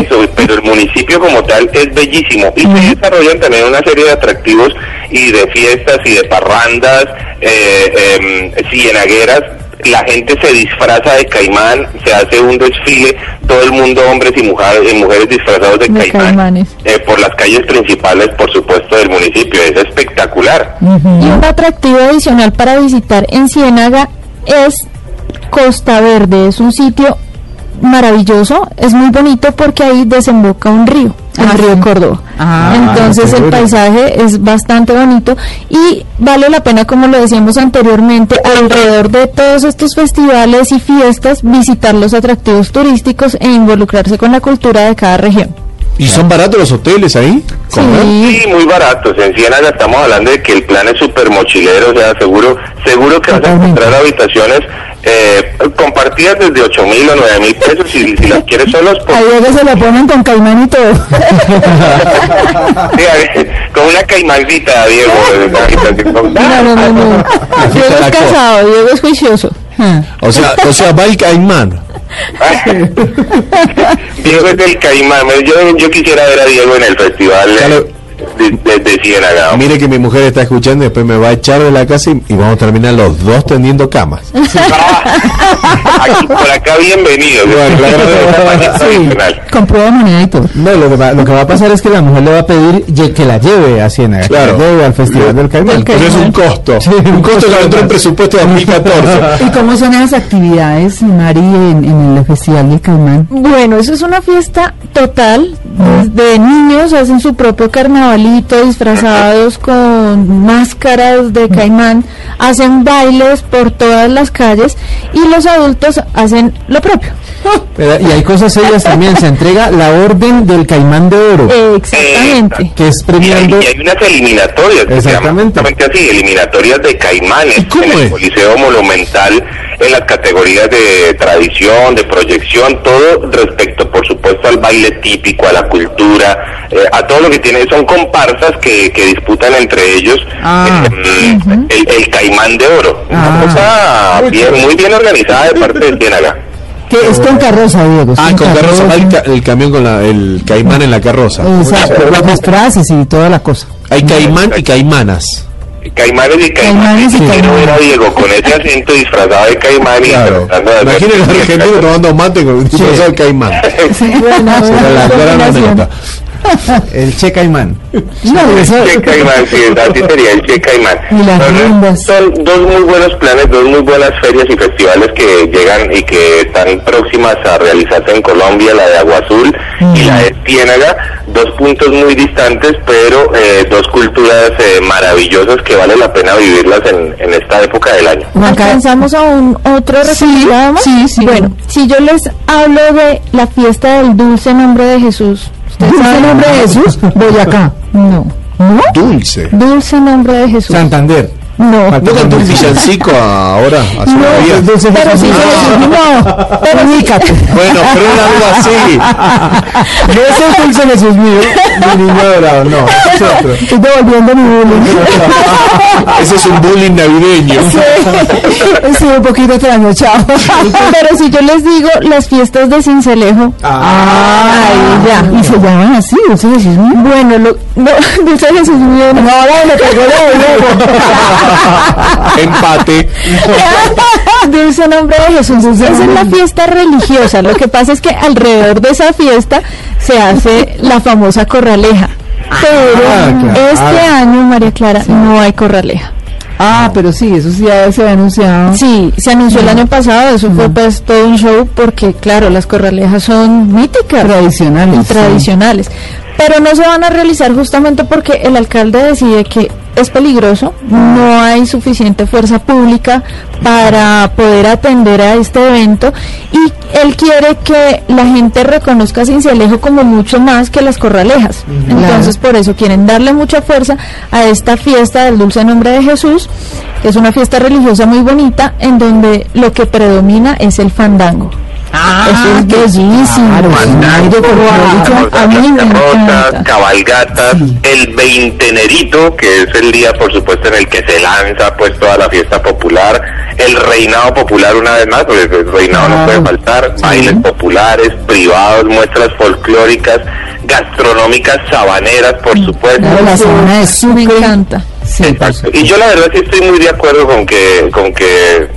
Eso, 0.01 0.25
pero 0.35 0.55
el 0.55 0.63
municipio 0.63 1.21
como 1.21 1.43
tal 1.45 1.71
es 1.73 1.95
bellísimo 1.95 2.53
y 2.57 2.63
se 2.63 2.95
desarrollan 2.97 3.39
también 3.41 3.65
una 3.65 3.79
serie 3.81 4.05
de 4.05 4.11
atractivos 4.11 4.73
y 5.11 5.31
de 5.31 5.47
fiestas 5.49 5.99
y 6.05 6.15
de 6.15 6.25
parrandas 6.25 7.05
eh, 7.41 8.19
em, 8.21 8.53
cienagueras. 8.71 9.43
La 9.85 10.05
gente 10.05 10.37
se 10.41 10.53
disfraza 10.53 11.15
de 11.15 11.27
caimán, 11.27 11.87
se 12.05 12.15
hace 12.15 12.41
un 12.41 12.57
desfile, 12.57 13.17
todo 13.49 13.63
el 13.63 13.73
mundo, 13.73 14.01
hombres 14.11 14.33
y 14.37 14.43
mujeres, 14.45 14.95
mujeres 14.95 15.29
disfrazados 15.29 15.79
de, 15.81 15.89
De 15.89 15.99
caimán, 15.99 16.27
caimanes. 16.29 16.69
eh, 16.85 16.99
por 17.01 17.19
las 17.19 17.31
calles 17.31 17.61
principales, 17.67 18.29
por 18.39 18.51
supuesto, 18.53 18.97
del 18.97 19.11
municipio. 19.11 19.61
Es 19.63 19.77
espectacular. 19.77 20.77
Y 20.81 20.87
un 21.27 21.45
atractivo 21.45 21.99
adicional 21.99 22.53
para 22.53 22.79
visitar 22.79 23.27
en 23.31 23.49
Ciénaga 23.49 24.09
es 24.47 24.87
Costa 25.51 26.01
Verde. 26.01 26.49
Es 26.49 26.61
un 26.61 26.73
sitio 26.73 27.17
maravilloso, 27.81 28.69
es 28.77 28.93
muy 28.93 29.11
bonito 29.11 29.51
porque 29.53 29.83
ahí 29.83 30.05
desemboca 30.07 30.71
un 30.71 30.87
río, 30.87 31.15
el 31.39 31.47
Ah, 31.49 31.53
río 31.57 31.75
sí. 31.75 31.81
Córdoba. 31.81 32.21
Ah, 32.39 32.75
Entonces 32.77 33.33
el 33.33 33.45
paisaje 33.45 34.23
es 34.23 34.43
bastante 34.43 34.93
bonito 34.93 35.37
y 35.71 36.05
vale 36.19 36.49
la 36.51 36.63
pena, 36.63 36.85
como 36.85 37.07
lo 37.07 37.21
decíamos 37.21 37.57
anteriormente, 37.57 38.37
alrededor 38.59 39.11
de 39.11 39.27
todos 39.29 39.65
estos 39.65 39.95
festivales 39.95 40.73
y 40.73 40.81
fiestas, 40.81 41.41
visitar 41.43 41.95
los 41.95 42.13
atractivos 42.15 42.71
turísticos 42.73 43.37
e 43.41 43.49
involucrarse 43.49 44.19
con 44.19 44.33
la 44.33 44.41
cultura 44.41 44.83
de 44.83 44.95
cada 44.97 45.17
región. 45.17 45.55
¿Y 45.99 46.09
son 46.09 46.29
baratos 46.29 46.59
los 46.59 46.73
hoteles 46.73 47.15
ahí? 47.17 47.45
Sí, 47.69 47.81
Sí, 48.43 48.47
muy 48.49 48.65
baratos. 48.65 49.17
En 49.19 49.35
Ciénaga 49.35 49.69
estamos 49.71 49.99
hablando 50.03 50.31
de 50.31 50.43
que 50.43 50.53
el 50.53 50.65
plan 50.65 50.89
es 50.89 50.99
súper 50.99 51.31
mochilero, 51.31 51.91
o 51.91 51.95
sea, 51.95 52.15
seguro 52.19 52.57
seguro 52.85 53.21
que 53.21 53.33
vas 53.33 53.45
a 53.45 53.53
encontrar 53.53 53.95
habitaciones 53.95 54.61
eh, 55.05 55.57
compartidas 55.77 56.39
desde 56.39 56.63
8 56.63 56.87
mil 56.87 57.09
o 57.11 57.17
9 57.17 57.41
mil 57.41 57.55
pesos 57.57 57.95
y 57.95 58.17
si 58.17 58.29
las 58.29 58.43
quieres 58.45 58.71
solos, 58.71 58.99
pues, 59.07 59.19
Ahí 59.19 59.53
se 59.55 59.65
lo 59.65 59.77
ponen 59.77 60.07
con 60.09 60.23
caimán 60.23 60.63
y 60.65 60.69
todo. 60.69 60.95
sí, 62.97 63.05
a 63.07 63.15
ver, 63.15 63.51
con 63.73 63.87
una 63.87 64.03
caimancita, 64.05 64.87
Diego. 64.87 65.13
con- 66.13 66.35
no, 66.35 66.63
no, 66.63 66.77
no, 66.77 66.93
no. 66.93 67.25
Diego 67.73 67.95
es 68.01 68.11
casado, 68.17 68.69
Diego 68.69 68.89
es 68.93 69.01
juicioso. 69.01 69.51
O 70.21 70.31
sea, 70.33 70.55
o 70.69 70.73
sea, 70.73 70.93
va 70.93 71.05
el 71.05 71.17
caimán. 71.17 71.81
Diego 74.23 74.47
es 74.49 74.59
el 74.59 74.79
caimán. 74.79 75.27
Yo, 75.45 75.77
yo 75.77 75.91
quisiera 75.91 76.25
ver 76.27 76.41
a 76.41 76.45
Diego 76.47 76.77
en 76.77 76.83
el 76.85 76.97
festival 76.97 77.57
Claro. 77.57 77.87
de, 78.39 78.51
de. 78.79 78.93
Mire 79.59 79.79
que 79.79 79.89
mi 79.89 79.99
mujer 79.99 80.23
está 80.25 80.43
escuchando 80.43 80.85
y 80.85 80.89
después 80.89 81.05
me 81.05 81.17
va 81.17 81.29
a 81.29 81.33
echar 81.33 81.61
de 81.61 81.71
la 81.73 81.87
casa 81.87 82.11
y, 82.11 82.23
y 82.29 82.35
vamos 82.35 82.55
a 82.55 82.59
terminar 82.59 82.95
los 82.95 83.23
dos 83.25 83.45
tendiendo 83.47 83.89
camas. 83.91 84.23
Aquí, 86.11 86.27
por 86.27 86.51
acá, 86.51 86.73
bienvenido. 86.79 87.47
Bueno, 87.47 87.77
claro. 87.79 88.79
tradicional. 88.79 89.43
Con 89.51 89.67
prueba 89.67 89.85
de 89.87 89.91
moneda 89.93 90.23
y 90.23 90.27
todo. 90.29 90.49
No, 90.55 90.73
lo 90.73 90.89
que, 90.89 90.97
va, 90.97 91.13
lo 91.13 91.25
que 91.25 91.33
va 91.33 91.41
a 91.43 91.47
pasar 91.47 91.71
es 91.71 91.83
que 91.83 91.91
la 91.91 92.01
mujer 92.01 92.23
le 92.23 92.31
va 92.33 92.39
a 92.41 92.47
pedir 92.47 92.85
que 93.15 93.25
la 93.25 93.39
lleve 93.39 93.83
a 93.83 93.91
Ciénaga, 93.91 94.27
Claro. 94.29 94.57
que 94.57 94.63
la 94.63 94.69
lleve 94.71 94.85
al 94.87 94.95
Festival 94.95 95.37
del 95.37 95.49
Caimán. 95.49 95.83
Pero 95.85 96.05
es 96.05 96.15
un 96.15 96.33
costo. 96.33 96.79
un 97.05 97.23
costo 97.23 97.47
que 97.49 97.65
entró 97.65 97.81
en 97.81 97.89
presupuesto 97.89 98.37
de 98.39 98.43
2014. 98.45 99.45
¿Y 99.47 99.51
cómo 99.51 99.77
son 99.77 99.95
esas 99.95 100.13
actividades, 100.15 101.03
Mari, 101.03 101.41
en, 101.41 101.85
en 101.85 102.17
el 102.17 102.25
Festival 102.25 102.71
del 102.71 102.81
Caimán? 102.81 103.27
Bueno, 103.31 103.77
eso 103.77 103.93
es 103.93 104.03
una 104.03 104.23
fiesta 104.23 104.75
total. 104.93 105.57
Desde 105.65 106.39
niños 106.39 106.93
hacen 106.93 107.21
su 107.21 107.35
propio 107.35 107.71
carnaval 107.71 108.23
abuelitos 108.23 108.67
disfrazados 108.67 109.59
con 109.59 110.45
máscaras 110.45 111.33
de 111.33 111.49
caimán 111.49 112.05
hacen 112.39 112.85
bailes 112.85 113.43
por 113.43 113.71
todas 113.71 114.09
las 114.11 114.31
calles 114.31 114.77
y 115.13 115.29
los 115.29 115.47
adultos 115.47 115.92
hacen 116.15 116.53
lo 116.69 116.81
propio. 116.81 117.11
Pero- 117.77 118.01
y 118.01 118.13
hay 118.13 118.23
cosas 118.23 118.53
serias 118.53 118.83
también. 118.85 119.17
Se 119.17 119.27
entrega 119.27 119.71
la 119.71 119.91
orden 119.91 120.47
del 120.47 120.67
caimán 120.67 121.09
de 121.11 121.17
oro, 121.17 121.49
Exactamente. 121.77 122.73
que 122.77 122.89
es 122.89 122.99
Y 122.99 123.01
hay, 123.01 123.05
premiando. 123.19 123.61
y 123.63 123.67
hay 123.67 123.81
unas 123.81 123.97
eliminatorias, 124.03 124.85
que 124.87 125.01
se 125.01 125.11
llaman 125.13 125.39
Exactamente. 125.49 125.61
justamente 125.61 125.85
así, 125.85 126.09
eliminatorias 126.11 126.83
de 126.83 126.99
caimanes 126.99 127.59
¿Y 127.59 127.65
cómo 127.65 127.85
en 127.85 127.99
el? 127.99 128.11
Coliseo 128.11 128.59
Monumental, 128.59 129.45
en 129.81 129.93
las 129.93 130.01
categorías 130.03 130.69
de 130.71 131.15
tradición, 131.15 131.95
de 131.95 132.05
proyección, 132.05 132.83
todo 132.83 133.31
respecto, 133.31 133.91
por 133.91 134.07
supuesto, 134.23 134.49
al 134.49 134.59
baile 134.59 134.91
típico, 135.03 135.47
a 135.49 135.53
la 135.53 135.69
cultura, 135.69 136.67
eh, 136.71 136.77
a 136.93 137.07
todo 137.07 137.21
lo 137.21 137.31
que 137.31 137.39
tiene, 137.39 137.65
son 137.69 137.85
comparsas 137.85 138.53
que, 138.61 138.91
que 138.93 139.07
disputan 139.07 139.53
entre 139.55 139.95
ellos 139.97 140.19
Ah. 140.43 140.85
eh, 141.05 141.39
el, 141.69 141.89
el 141.89 142.09
caimán 142.11 142.57
de 142.59 142.67
oro. 142.67 143.05
Ah. 143.11 143.43
Una 143.43 144.21
cosa 144.21 144.31
bien, 144.31 144.49
muy 144.63 144.75
bien 144.77 144.93
organizada 144.95 145.49
de 145.53 145.61
parte 145.61 145.79
de 145.79 145.99
Ciénaga. 145.99 146.37
Que 146.89 147.09
es 147.09 147.19
con 147.21 147.39
carroza, 147.39 147.89
Diego. 147.89 148.15
Ah, 148.19 148.33
con 148.37 148.53
carroza, 148.55 148.85
va 148.85 148.95
el, 148.95 149.09
ca- 149.09 149.23
el 149.25 149.43
camión 149.43 149.71
con 149.73 149.83
la, 149.85 150.03
el 150.03 150.43
caimán 150.47 150.83
en 150.83 150.91
la 150.91 151.01
carroza. 151.01 151.43
Exacto, 151.61 152.03
las 152.11 152.27
disfraces 152.27 152.91
y 152.91 153.05
toda 153.07 153.29
la 153.31 153.39
cosa. 153.39 153.67
Hay 153.91 154.03
caimán 154.03 154.53
y 154.57 154.63
caimanas. 154.63 155.25
Caimanes 155.91 156.47
y 156.47 156.51
Caimanes 156.51 157.13
caimanes. 157.13 157.15
y 157.15 157.17
Quiero 157.19 157.33
caimanes. 157.33 157.61
ver 157.67 157.71
a 157.71 157.79
Diego 157.79 158.15
con 158.15 158.25
ese 158.31 158.55
acento 158.55 158.93
disfrazado 158.93 159.47
de 159.47 159.57
caimán 159.57 160.05
y 160.05 160.09
Claro. 160.09 160.47
tratando 160.47 160.71
de 160.71 160.77
hacer- 160.79 160.89
Imaginen 161.03 161.23
al 161.23 161.31
argentino 161.31 161.65
tomando 161.81 162.15
mate 162.15 162.45
con 162.45 162.55
un 162.55 162.65
disfrazado 162.69 163.09
de 163.11 163.15
caimán. 163.15 163.53
Bueno, 164.21 164.67
Será 164.67 165.89
El 166.93 167.17
Che 167.17 167.33
Caimán. 167.33 167.77
No, 168.25 168.59
eso- 168.59 168.85
Che 168.85 169.01
Caimán, 169.01 169.47
sí, 169.49 169.57
así 169.79 170.01
sería 170.09 170.33
el 170.33 170.43
Che 170.43 170.61
Caimán. 170.61 171.97
Son- 171.97 172.33
dos 172.45 172.61
muy 172.61 172.83
buenos 172.83 173.15
planes, 173.17 173.49
dos 173.51 173.65
muy 173.65 173.81
buenas 173.81 174.11
ferias 174.21 174.47
y 174.49 174.57
festivales 174.57 175.11
que 175.15 175.47
llegan 175.53 175.93
y 175.93 176.03
que 176.03 176.41
están 176.41 176.81
próximas 176.85 177.37
a 177.45 177.59
realizarse 177.59 178.15
en 178.15 178.23
Colombia, 178.23 178.75
la 178.75 178.87
de 178.89 178.99
Agua 178.99 179.19
Azul 179.25 179.57
y 179.95 180.05
la 180.05 180.19
de 180.19 180.35
Ciénaga, 180.47 180.97
dos 181.29 181.51
puntos 181.59 181.89
muy 181.91 182.15
distantes, 182.15 182.73
pero 182.87 183.33
eh, 183.35 183.67
dos 183.71 183.87
culturas 183.89 184.53
eh, 184.59 184.81
maravillosas 184.83 185.57
que 185.63 185.77
vale 185.77 185.97
la 185.97 186.13
pena 186.13 186.35
vivirlas 186.37 186.81
en, 186.87 187.15
en 187.19 187.35
esta 187.35 187.63
época 187.63 187.93
del 187.95 188.07
año. 188.09 188.27
¿Alcanzamos 188.43 189.13
a 189.15 189.23
un 189.23 189.57
otro 189.65 190.03
Sí, 190.05 190.47
sí, 190.83 191.09
sí. 191.09 191.25
Bueno, 191.25 191.53
si 191.69 191.87
yo 191.87 191.99
les 192.01 192.23
hablo 192.47 192.81
de 192.93 193.21
la 193.33 193.47
fiesta 193.47 193.99
del 194.03 194.17
dulce 194.17 194.53
nombre 194.55 194.85
de 194.85 195.01
Jesús, 195.01 195.51
¿ustedes 195.83 195.93
¿Dulce 195.93 196.05
saben? 196.05 196.23
nombre 196.23 196.49
de 196.49 196.55
Jesús? 196.61 196.99
Boyacá. 197.15 197.73
No. 197.93 198.27
¿No? 198.59 198.83
Dulce. 198.95 199.49
Dulce 199.53 200.01
nombre 200.01 200.33
de 200.35 200.49
Jesús. 200.49 200.77
Santander. 200.77 201.31
No. 201.59 201.91
¿No 201.91 202.13
cantó 202.13 202.37
un 202.37 202.49
villancico 202.49 203.11
ahora? 203.11 203.81
Hace 204.01 204.11
No, 204.13 204.17
unos 204.27 204.45
días? 204.45 204.59
es 204.59 204.67
dulce 204.67 204.89
Pero 204.93 205.11
Jesús. 205.11 205.29
sí, 205.29 205.33
no, 205.81 206.21
no, 206.23 206.61
pero 206.61 206.83
ubícate. 206.89 207.33
Bueno, 207.33 207.81
pero 207.95 208.07
era 208.13 208.25
algo 208.27 208.47
así. 208.59 208.99
No 210.09 210.21
es 210.23 210.59
el 210.59 210.65
dulce 210.65 210.83
Jesús 210.89 211.15
mío. 211.17 211.41
Mi 211.97 212.03
niño 212.05 212.25
dorado, 212.25 212.65
no. 212.65 212.77
es 213.15 213.23
otro. 213.23 213.53
Estoy 213.55 213.79
devolviendo 213.79 214.35
mi 214.35 214.43
bullying. 214.43 214.97
Ese 216.23 216.35
es 216.37 216.47
un 216.47 216.61
bullying 216.61 216.93
navideño. 216.97 217.61
Estoy 218.91 219.09
un 219.17 219.23
poquito 219.23 219.59
trasnochado. 219.59 220.25
Pero 220.27 221.17
si 221.19 221.31
yo 221.31 221.41
les 221.43 221.63
digo 221.65 221.89
las 222.03 222.29
fiestas 222.29 222.69
de 222.71 222.83
Cincelejo, 222.83 223.53
Ay, 223.63 225.07
ya. 225.07 225.39
Y 225.39 225.45
se 225.45 225.53
llaman 225.55 225.95
así, 225.97 226.17
dulce 226.29 226.49
Jesús 226.49 226.77
mío. 226.77 226.93
bueno, 226.97 227.39
lo, 227.39 227.57
no, 227.77 227.91
Dulce 228.25 228.47
Jesús 228.49 228.77
mío, 228.77 229.13
no. 229.15 229.21
ahora 229.31 229.53
me 229.67 229.75
pegó 229.75 230.03
la 230.03 231.42
Empate. 232.39 233.09
Dulce 234.51 234.89
nombre 234.89 235.17
de 235.29 235.35
Jesús. 235.37 235.65
Esa 235.65 235.89
es 236.05 236.09
la 236.09 236.25
fiesta 236.27 236.67
religiosa. 236.67 237.43
Lo 237.43 237.55
que 237.55 237.69
pasa 237.69 237.93
es 237.93 238.01
que 238.01 238.11
alrededor 238.11 238.81
de 238.81 238.91
esa 238.91 239.13
fiesta 239.13 239.63
se 239.99 240.21
hace 240.21 240.77
la 240.81 241.01
famosa 241.01 241.47
corraleja. 241.47 242.09
Pero 242.61 243.09
Ah, 243.09 243.33
claro. 243.41 243.69
este 243.73 244.01
año, 244.01 244.43
María 244.43 244.73
Clara, 244.73 245.03
no 245.09 245.41
hay 245.41 245.53
corraleja. 245.53 246.13
Ah, 246.59 246.91
pero 246.95 247.13
sí, 247.13 247.35
eso 247.35 247.51
sí 247.51 247.65
ya 247.65 247.91
se 247.91 248.07
ha 248.07 248.13
anunciado. 248.13 248.77
Sí, 248.77 249.13
se 249.17 249.33
anunció 249.33 249.61
el 249.61 249.69
año 249.69 249.87
pasado, 249.87 250.35
eso 250.37 250.51
fue 250.53 250.69
pues 250.69 251.03
todo 251.03 251.27
un 251.27 251.37
show 251.39 251.69
porque 251.75 252.13
claro, 252.13 252.51
las 252.51 252.67
corralejas 252.67 253.25
son 253.25 253.73
míticas. 253.75 254.25
Tradicionales, 254.25 255.01
y 255.01 255.03
sí. 255.03 255.09
tradicionales. 255.09 255.91
Pero 256.37 256.61
no 256.61 256.75
se 256.77 256.83
van 256.87 257.03
a 257.05 257.11
realizar 257.11 257.53
justamente 257.55 258.05
porque 258.05 258.43
el 258.45 258.57
alcalde 258.57 259.03
decide 259.03 259.45
que 259.45 259.71
es 259.97 260.11
peligroso, 260.11 260.75
no 260.89 261.41
hay 261.41 261.67
suficiente 261.67 262.27
fuerza 262.27 262.59
pública 262.59 263.23
para 263.63 264.33
poder 264.35 264.67
atender 264.67 265.21
a 265.21 265.35
este 265.35 265.67
evento 265.69 266.13
y 266.51 266.73
él 266.99 267.17
quiere 267.17 267.57
que 267.63 268.03
la 268.09 268.27
gente 268.27 268.65
reconozca 268.65 269.23
a 269.23 269.27
Cincelejo 269.27 269.81
como 269.81 270.05
mucho 270.05 270.41
más 270.41 270.71
que 270.71 270.83
las 270.83 270.99
corralejas. 270.99 271.65
Entonces 271.89 272.39
por 272.39 272.57
eso 272.57 272.75
quieren 272.75 273.07
darle 273.07 273.33
mucha 273.33 273.63
fuerza 273.63 273.97
a 274.31 274.45
esta 274.45 274.77
fiesta 274.77 275.25
del 275.25 275.39
dulce 275.39 275.65
nombre 275.65 275.91
de 275.91 276.03
Jesús, 276.03 276.49
que 277.01 277.09
es 277.09 277.17
una 277.17 277.33
fiesta 277.33 277.59
religiosa 277.59 278.07
muy 278.07 278.21
bonita 278.21 278.75
en 278.79 278.99
donde 278.99 279.47
lo 279.55 279.73
que 279.73 279.87
predomina 279.87 280.55
es 280.55 280.79
el 280.79 280.91
fandango. 280.91 281.51
Eso 281.93 282.59
es 282.59 282.67
bellísimo. 282.67 283.61
claro, 283.61 285.29
A 285.33 285.47
mí 285.47 285.69
me 285.73 285.83
encanta. 285.83 286.63
cabalgatas, 286.65 287.55
el 287.83 288.15
veintenerito, 288.15 289.37
que 289.37 289.63
es 289.63 289.75
el 289.75 289.93
día, 289.93 290.13
por 290.15 290.33
supuesto, 290.33 290.69
en 290.69 290.75
el 290.75 290.89
que 290.89 291.05
se 291.07 291.21
lanza 291.21 291.75
pues 291.77 291.99
toda 291.99 292.17
la 292.17 292.29
fiesta 292.31 292.63
popular, 292.63 293.21
el 293.59 293.77
reinado 293.77 294.33
popular 294.35 294.75
una 294.77 294.93
vez 294.93 295.07
más, 295.09 295.25
porque 295.25 295.43
el 295.43 295.71
reinado 295.73 296.09
no 296.09 296.25
puede 296.25 296.41
faltar, 296.43 296.95
bailes 297.01 297.35
populares, 297.35 298.11
privados, 298.27 298.85
muestras 298.87 299.29
folclóricas, 299.37 300.21
gastronómicas, 300.65 301.59
sabaneras, 301.71 302.35
por 302.43 302.59
supuesto. 302.65 303.01
Claro, 303.03 303.25
la 303.25 303.37
semana 303.37 303.81
es 303.83 304.05
Me 304.05 304.23
súper. 304.25 304.37
encanta. 304.39 304.83
Sí, 305.05 305.25
Exacto. 305.25 305.69
Y 305.73 305.83
yo 305.85 305.97
la 305.99 306.07
verdad 306.07 306.27
sí 306.33 306.41
estoy 306.45 306.61
muy 306.71 306.79
de 306.79 306.89
acuerdo 306.89 307.27
con 307.27 307.45
que, 307.45 307.91
con 307.93 308.15
que 308.15 308.69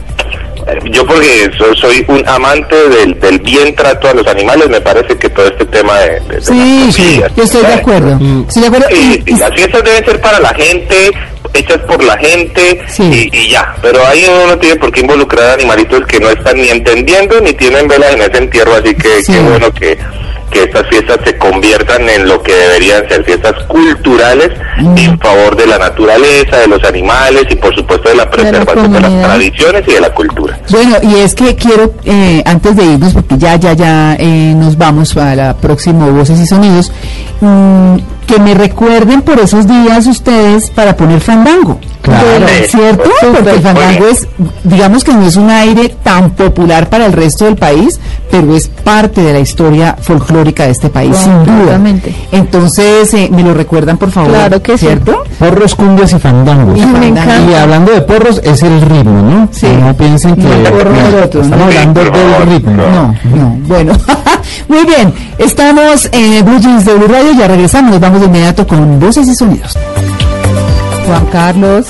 yo 0.92 1.06
porque 1.06 1.52
so- 1.58 1.76
soy 1.76 2.04
un 2.08 2.24
amante 2.28 2.76
del, 2.90 3.20
del 3.20 3.40
bien 3.40 3.76
trato 3.76 4.10
a 4.10 4.14
los 4.14 4.26
animales, 4.28 4.68
me 4.70 4.82
parece 4.82 5.16
que 5.18 5.30
todo 5.30 5.46
este 5.48 5.66
tema 5.66 6.00
de... 6.00 6.20
de- 6.22 6.36
de 6.36 6.42
Sí, 6.42 6.92
sí, 6.92 7.22
yo 7.36 7.44
estoy 7.44 7.62
de 7.66 7.74
acuerdo. 7.74 8.20
Estoy 8.48 8.62
de 8.64 8.68
acuerdo. 8.68 8.88
Sí, 8.92 9.24
Y- 9.26 9.38
las 9.38 9.54
fiestas 9.54 9.84
deben 9.84 10.06
ser 10.06 10.22
para 10.22 10.40
la 10.40 10.54
gente, 10.54 11.12
hechas 11.54 11.78
por 11.88 12.04
la 12.04 12.18
gente 12.18 12.82
Sí. 12.88 13.30
y, 13.32 13.38
y 13.38 13.50
ya. 13.50 13.76
Pero 13.82 14.06
ahí 14.08 14.26
uno 14.28 14.48
no 14.48 14.58
tiene 14.58 14.76
por 14.78 14.92
qué 14.92 15.02
involucrar 15.02 15.52
a 15.52 15.54
animalitos 15.54 16.06
que 16.08 16.20
no 16.20 16.30
están 16.30 16.58
ni 16.58 16.70
entendiendo 16.70 17.40
ni 17.42 17.54
tienen 17.54 17.88
velas 17.88 18.14
en 18.14 18.22
ese 18.22 18.38
entierro, 18.38 18.76
así 18.76 18.94
que 18.96 19.22
Sí. 19.24 19.34
qué 19.34 19.40
bueno 19.40 19.72
que, 19.72 19.98
que 20.56 20.64
estas 20.64 20.88
fiestas 20.88 21.20
se 21.26 21.38
conviertan 21.38 22.08
en 22.08 22.30
lo 22.30 22.42
que 22.42 22.56
deberían 22.56 23.06
ser 23.10 23.26
fiestas 23.26 23.62
culturales 23.68 24.52
Mm. 24.78 24.98
en 24.98 25.20
favor 25.20 25.56
de 25.56 25.68
la 25.68 25.78
naturaleza, 25.78 26.58
de 26.58 26.68
los 26.68 26.84
animales 26.84 27.46
y 27.50 27.56
por 27.56 27.74
supuesto 27.74 28.10
de 28.10 28.16
la 28.16 28.30
preservación 28.30 28.92
de, 28.92 29.00
las 29.00 29.22
tradiciones 29.22 29.84
y 29.88 29.94
de 29.94 30.02
la 30.02 30.14
cultura. 30.14 30.60
Bueno, 30.70 30.98
y 31.02 31.16
es 31.20 31.34
que 31.34 31.56
quiero, 31.56 31.94
eh, 32.04 32.44
antes 32.46 32.76
de 32.76 32.84
irnos, 32.84 33.14
porque 33.14 33.38
ya, 33.38 33.56
ya, 33.56 33.74
ya 33.74 34.16
eh, 34.20 34.54
nos 34.56 34.78
vamos 34.78 35.14
para 35.14 35.52
el 35.52 35.56
próximo 35.56 36.12
Voces 36.12 36.40
y 36.42 36.46
Sonidos, 36.46 36.92
mm, 37.40 37.96
que 38.26 38.40
me 38.40 38.54
recuerden 38.54 39.22
por 39.22 39.40
esos 39.40 39.68
días 39.68 40.08
ustedes 40.08 40.70
para 40.72 40.96
poner 40.96 41.22
fandango. 41.22 41.80
Claro. 42.02 42.46
¿Cierto? 42.68 43.10
Porque 43.34 43.50
el 43.50 43.62
fandango 43.62 44.08
es, 44.08 44.28
digamos 44.64 45.04
que 45.04 45.14
no 45.14 45.26
es 45.26 45.36
un 45.36 45.50
aire 45.50 45.96
tan 46.04 46.32
popular 46.32 46.88
para 46.90 47.06
el 47.08 47.14
resto 47.14 47.46
del 47.46 47.56
país, 47.56 48.00
pero 48.30 48.56
es 48.56 48.68
parte 48.68 49.22
de 49.22 49.34
la 49.34 49.40
historia 49.40 49.96
folclórica 50.00 50.66
de 50.66 50.72
este 50.72 50.90
país, 50.90 51.16
sin 51.18 51.44
duda. 51.44 51.80
Entonces, 52.32 53.14
eh, 53.14 53.30
me 53.32 53.44
lo 53.44 53.54
recuerdan, 53.54 53.98
por 53.98 54.12
favor. 54.12 54.32
Claro 54.32 54.62
que 54.62 54.78
sí. 54.78 54.86
¿Cierto? 54.86 55.24
Porros, 55.40 55.74
cumbias 55.74 56.14
y 56.14 56.20
fandangos. 56.20 56.78
Y 56.78 56.86
me 56.86 57.12
fandango. 57.12 57.52
Y 57.52 57.54
hablando 57.56 57.92
de 57.92 58.02
porros, 58.02 58.40
es 58.44 58.62
el 58.62 58.82
ritmo, 58.82 59.22
¿no? 59.22 59.50
Sí. 59.52 59.68
No 59.68 59.96
piensen 59.96 60.36
que 60.36 60.44
No, 60.44 60.54
el 60.54 60.64
porro 60.64 60.92
no, 60.92 61.20
estamos 61.20 61.52
hablando 61.52 62.04
del 62.04 62.48
ritmo. 62.50 62.72
No, 62.74 63.16
no, 63.36 63.58
bueno. 63.68 63.94
Muy 64.68 64.86
bien, 64.86 65.14
estamos 65.38 66.10
en 66.12 66.44
Blue 66.46 66.60
Jeans 66.60 66.86
de 66.86 66.94
Blue 66.96 67.08
Radio, 67.08 67.32
ya 67.38 67.48
regresamos, 67.48 67.92
nos 67.92 68.00
vamos 68.00 68.20
de 68.22 68.28
inmediato 68.28 68.66
con 68.68 69.00
voces 69.00 69.28
y 69.28 69.36
sonidos. 69.36 69.74
Juan 71.06 71.26
Carlos, 71.28 71.86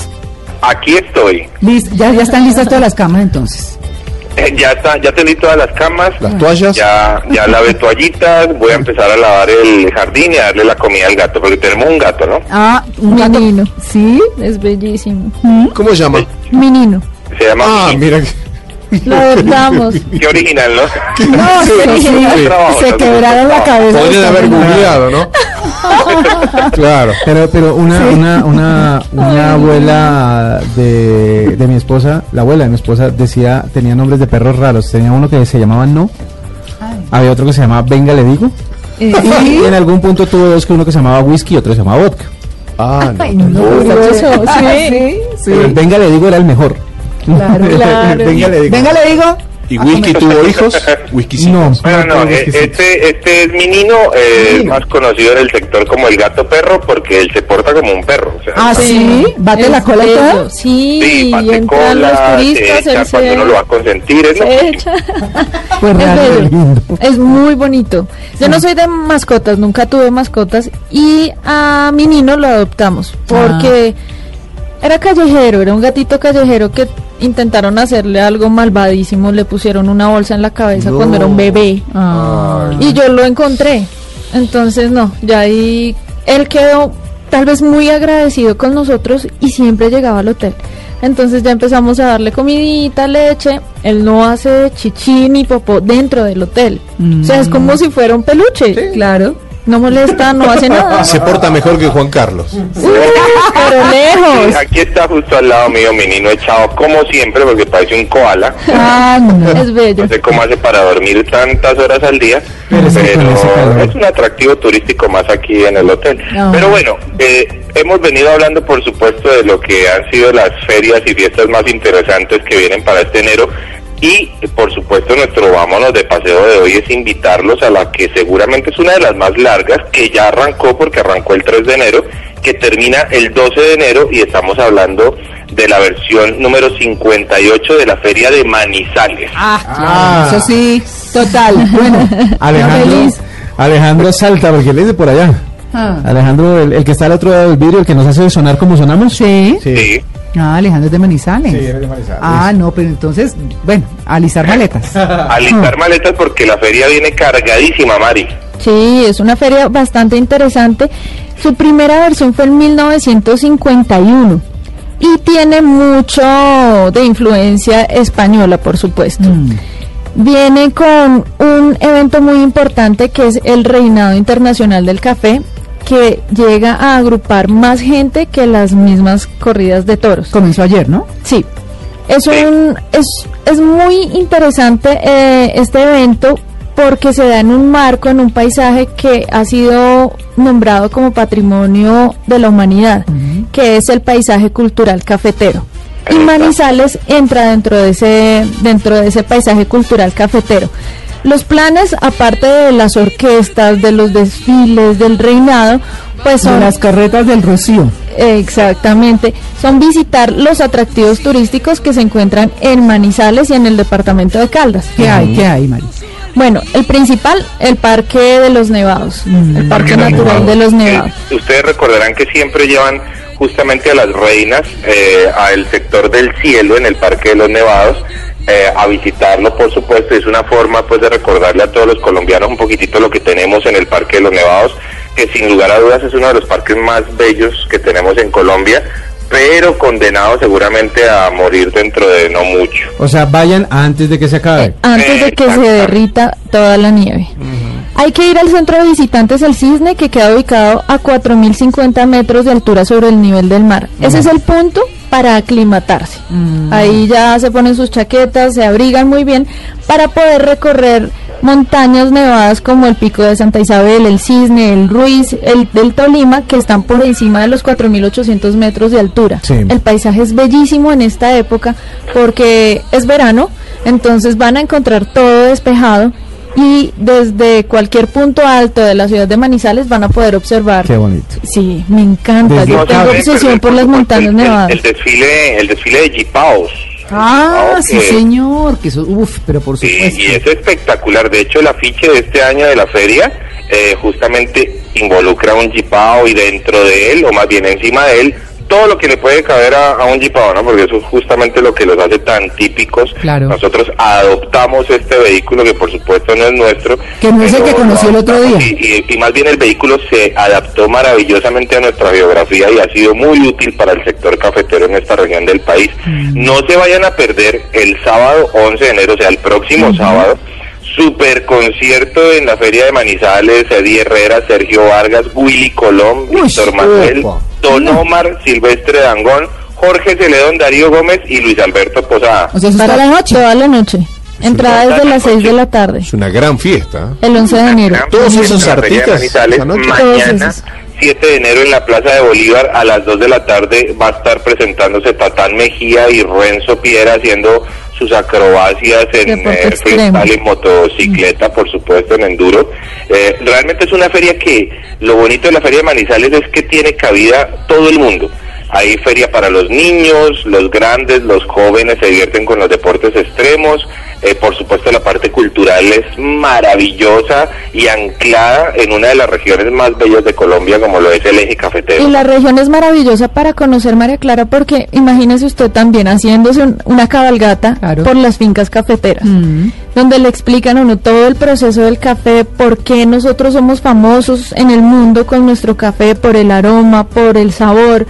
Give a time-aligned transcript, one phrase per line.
[0.62, 1.48] Aquí estoy.
[1.60, 3.78] lis- ya, ya están listas todas las cámaras entonces.
[4.36, 6.10] Eh, Ya está, ya tendí todas las camas.
[6.20, 6.76] Las toallas.
[6.76, 10.74] Ya, ya lavé toallitas, voy a empezar a lavar el jardín y a darle la
[10.76, 12.40] comida al gato, porque tenemos un gato, ¿no?
[12.50, 13.30] Ah, un gato.
[13.40, 13.64] Menino.
[13.82, 15.32] Sí, Es bellísimo.
[15.72, 16.18] ¿Cómo se llama?
[16.50, 17.00] Menino.
[17.38, 17.64] Se llama...
[17.66, 18.20] Ah, mira.
[19.04, 19.94] Lo adoptamos.
[20.18, 21.36] Qué original, ¿no?
[21.36, 22.44] no, Sí, sí, sí.
[22.44, 22.96] Trabajo, se ¿no?
[22.96, 23.98] quedaron la cabeza.
[23.98, 25.28] Podrían haber googleado, ¿no?
[26.72, 27.12] Claro.
[27.24, 32.76] Pero, pero una, una, una, una abuela de, de mi esposa, la abuela de mi
[32.76, 34.90] esposa decía, tenía nombres de perros raros.
[34.90, 36.08] Tenía uno que se llamaba No,
[37.10, 38.50] había otro que se llamaba Venga le digo.
[39.00, 39.12] Eh,
[39.44, 41.76] Y en algún punto tuvo dos que uno que se llamaba whisky y otro que
[41.76, 42.24] se llamaba vodka.
[42.78, 43.24] Ah, no.
[43.24, 44.44] Ay, no, curioso.
[44.58, 46.76] Sí, sí, el Venga le digo era el mejor.
[47.26, 48.24] Claro, claro.
[48.24, 48.76] Venga le digo.
[48.76, 49.36] Venga, le digo.
[49.68, 50.80] ¿Y Whisky tuvo hijos?
[51.10, 51.50] Whisky sí.
[51.50, 56.06] No, Bueno, no, eh, este, este es Minino, eh, más conocido en el sector como
[56.06, 58.32] el gato perro, porque él se porta como un perro.
[58.40, 59.26] O sea, Ah, sí.
[59.38, 60.50] Bate Es la cola y todo.
[60.50, 63.52] Sí, sí, y pate entran los cola, se turistas, echa él cuando se, uno lo
[63.54, 64.26] va a consentir.
[64.26, 64.92] Es lo se que- echa.
[65.80, 67.10] Pues es.
[67.10, 68.06] Es muy bonito.
[68.40, 73.94] Yo no soy de mascotas, nunca tuve mascotas y a mi nino lo adoptamos porque
[74.86, 76.88] era callejero, era un gatito callejero que
[77.20, 80.96] intentaron hacerle algo malvadísimo, le pusieron una bolsa en la cabeza No.
[80.96, 82.70] cuando era un bebé Ah.
[82.80, 83.86] y yo lo encontré.
[84.34, 85.94] Entonces no, ya ahí
[86.26, 86.92] él quedó
[87.30, 90.54] tal vez muy agradecido con nosotros y siempre llegaba al hotel.
[91.02, 93.60] Entonces ya empezamos a darle comidita, leche.
[93.82, 96.80] Él no hace chichi ni popó dentro del hotel.
[97.20, 98.92] O sea, es como si fuera un peluche.
[98.92, 99.36] Claro.
[99.66, 101.02] No molesta, no hace nada.
[101.04, 102.46] Se porta mejor que Juan Carlos.
[102.74, 104.56] Pero Sí, lejos.
[104.56, 108.54] aquí está justo al lado mío Minino echado como siempre, porque parece un koala.
[108.72, 109.50] Ah, no.
[109.60, 110.04] Es bello.
[110.04, 114.56] No sé cómo hace para dormir tantas horas al día, Pero pero, es un atractivo
[114.56, 116.18] turístico más aquí en el hotel.
[116.36, 116.50] Ah.
[116.52, 121.02] Pero bueno, eh, hemos venido hablando por supuesto de lo que han sido las ferias
[121.06, 123.48] y fiestas más interesantes que vienen para este enero.
[124.00, 128.70] Y por supuesto nuestro vámonos de paseo de hoy es invitarlos a la que seguramente
[128.70, 132.04] es una de las más largas, que ya arrancó porque arrancó el 3 de enero,
[132.42, 135.16] que termina el 12 de enero y estamos hablando
[135.50, 139.30] de la versión número 58 de la feria de Manizales.
[139.34, 140.28] Ah, Ah.
[140.30, 140.82] eso sí,
[141.12, 141.54] total.
[141.72, 142.08] Bueno,
[142.40, 143.08] Alejandro.
[143.56, 145.32] Alejandro salta porque él es de por allá.
[145.72, 145.98] Ah.
[146.04, 148.58] Alejandro, el, el que está al otro lado del vidrio, el que nos hace sonar
[148.58, 149.14] como sonamos.
[149.16, 149.56] Sí.
[149.62, 150.02] Sí.
[150.38, 151.52] Ah, Alejandro es de Manizales.
[151.52, 152.20] Sí, eres de Manizales.
[152.22, 154.94] Ah, no, pero entonces, bueno, alisar maletas.
[154.96, 158.26] Alistar maletas porque la feria viene cargadísima, Mari.
[158.58, 160.90] Sí, es una feria bastante interesante.
[161.42, 164.40] Su primera versión fue en 1951
[164.98, 169.28] y tiene mucho de influencia española, por supuesto.
[169.28, 169.50] Mm.
[170.16, 175.42] Viene con un evento muy importante que es el Reinado Internacional del Café,
[175.86, 180.28] que llega a agrupar más gente que las mismas corridas de toros.
[180.28, 181.06] Comenzó ayer, ¿no?
[181.22, 181.44] Sí,
[182.08, 183.06] es un es,
[183.46, 186.34] es muy interesante eh, este evento
[186.74, 192.14] porque se da en un marco, en un paisaje que ha sido nombrado como patrimonio
[192.26, 193.06] de la humanidad,
[193.50, 195.64] que es el paisaje cultural cafetero.
[196.10, 196.16] Y.
[196.16, 200.68] Manizales entra dentro de ese dentro de ese paisaje cultural cafetero.
[201.26, 205.80] Los planes, aparte de las orquestas, de los desfiles, del reinado,
[206.22, 207.90] pues De son las carretas del Rocío.
[208.16, 214.38] Exactamente, son visitar los atractivos turísticos que se encuentran en Manizales y en el departamento
[214.38, 214.86] de Caldas.
[214.96, 215.34] ¿Qué hay?
[215.34, 215.84] ¿Qué hay, Mari?
[216.36, 221.10] Bueno, el principal, el Parque de los Nevados, el Parque Natural de los Nevados.
[221.30, 223.00] Eh, ustedes recordarán que siempre llevan
[223.34, 227.96] justamente a las reinas eh, al sector del cielo en el Parque de los Nevados
[228.46, 230.14] eh, a visitarlo, por supuesto.
[230.14, 233.64] Es una forma pues de recordarle a todos los colombianos un poquitito lo que tenemos
[233.66, 234.76] en el Parque de los Nevados,
[235.16, 238.30] que sin lugar a dudas es uno de los parques más bellos que tenemos en
[238.30, 238.82] Colombia,
[239.28, 242.88] pero condenado seguramente a morir dentro de no mucho.
[242.98, 244.66] O sea, vayan antes de que se acabe.
[244.66, 247.28] Eh, antes de que se derrita toda la nieve.
[247.96, 252.44] Hay que ir al centro de visitantes El Cisne, que queda ubicado a 4.050 metros
[252.44, 253.88] de altura sobre el nivel del mar.
[254.00, 256.18] Ese es el punto para aclimatarse.
[256.70, 259.46] Ahí ya se ponen sus chaquetas, se abrigan muy bien
[259.86, 261.10] para poder recorrer
[261.42, 266.42] montañas nevadas como el Pico de Santa Isabel, el Cisne, el Ruiz, el del Tolima,
[266.42, 269.40] que están por encima de los 4.800 metros de altura.
[269.42, 269.54] Sí.
[269.54, 271.74] El paisaje es bellísimo en esta época
[272.14, 273.50] porque es verano,
[273.84, 276.12] entonces van a encontrar todo despejado
[276.56, 280.86] y desde cualquier punto alto de la ciudad de Manizales van a poder observar.
[280.86, 281.36] Qué bonito.
[281.44, 282.54] Sí, me encanta.
[282.60, 284.70] Desde Yo acá tengo obsesión por las montañas el- nevadas.
[284.70, 286.70] El, desfile, el desfile de jipaos.
[287.10, 288.78] Ah, Ah, sí, señor.
[288.78, 290.20] Que eso, uf, pero por Sí, supuesto.
[290.20, 291.30] y es espectacular.
[291.30, 293.32] De hecho, el afiche de este año de la feria
[293.68, 298.34] eh, justamente involucra un jipao y dentro de él, o más bien encima de él,
[298.68, 300.62] todo lo que le puede caber a, a un jipao, ¿no?
[300.64, 303.14] Porque eso es justamente lo que los hace tan típicos.
[303.20, 303.48] Claro.
[303.48, 306.98] Nosotros adoptamos este vehículo que por supuesto no es nuestro.
[307.20, 308.56] Que no es el que conoció el otro día.
[308.60, 312.92] Y, y- y más bien el vehículo se adaptó maravillosamente a nuestra geografía y ha
[312.92, 315.90] sido muy útil para el sector cafetero en esta región del país.
[316.04, 316.44] Mm.
[316.44, 320.38] No se vayan a perder el sábado 11 de enero, o sea, el próximo sábado,
[320.96, 327.24] super concierto en la Feria de Manizales, Eddie Herrera, Sergio Vargas, Willy Colón, Víctor Manuel,
[327.24, 327.40] opa.
[327.70, 332.50] Don Omar, Silvestre Dangón, Jorge Celedón, Darío Gómez y Luis Alberto Posada.
[332.52, 333.34] O sea, eso toda la noche.
[333.34, 333.98] Toda la noche.
[334.40, 335.46] Entrada desde la las 6 noche.
[335.48, 337.14] de la tarde, Es una gran fiesta.
[337.22, 337.96] el 11 de enero.
[338.10, 339.22] Todos esos artistas
[339.64, 340.64] Mañana, esos.
[340.98, 344.08] 7 de enero, en la Plaza de Bolívar, a las 2 de la tarde, va
[344.08, 347.66] a estar presentándose Tatán Mejía y Renzo Piera haciendo
[347.98, 352.70] sus acrobacias en eh, freestyle, motocicleta, por supuesto, en enduro.
[353.08, 354.68] Eh, realmente es una feria que
[355.00, 358.30] lo bonito de la Feria de Manizales es que tiene cabida todo el mundo.
[358.76, 363.80] Hay feria para los niños, los grandes, los jóvenes se divierten con los deportes extremos.
[364.20, 369.70] Eh, por supuesto, la parte cultural es maravillosa y anclada en una de las regiones
[369.72, 372.06] más bellas de Colombia, como lo es el eje cafetero.
[372.06, 376.78] Y la región es maravillosa para conocer María Clara porque imagínese usted también haciéndose un-
[376.84, 378.04] una cabalgata Claro.
[378.04, 379.68] por las fincas cafeteras, Mm.
[379.94, 384.52] donde le explican a uno todo el proceso del café, por qué nosotros somos famosos
[384.52, 388.06] en el mundo con nuestro café, por el aroma, por el sabor.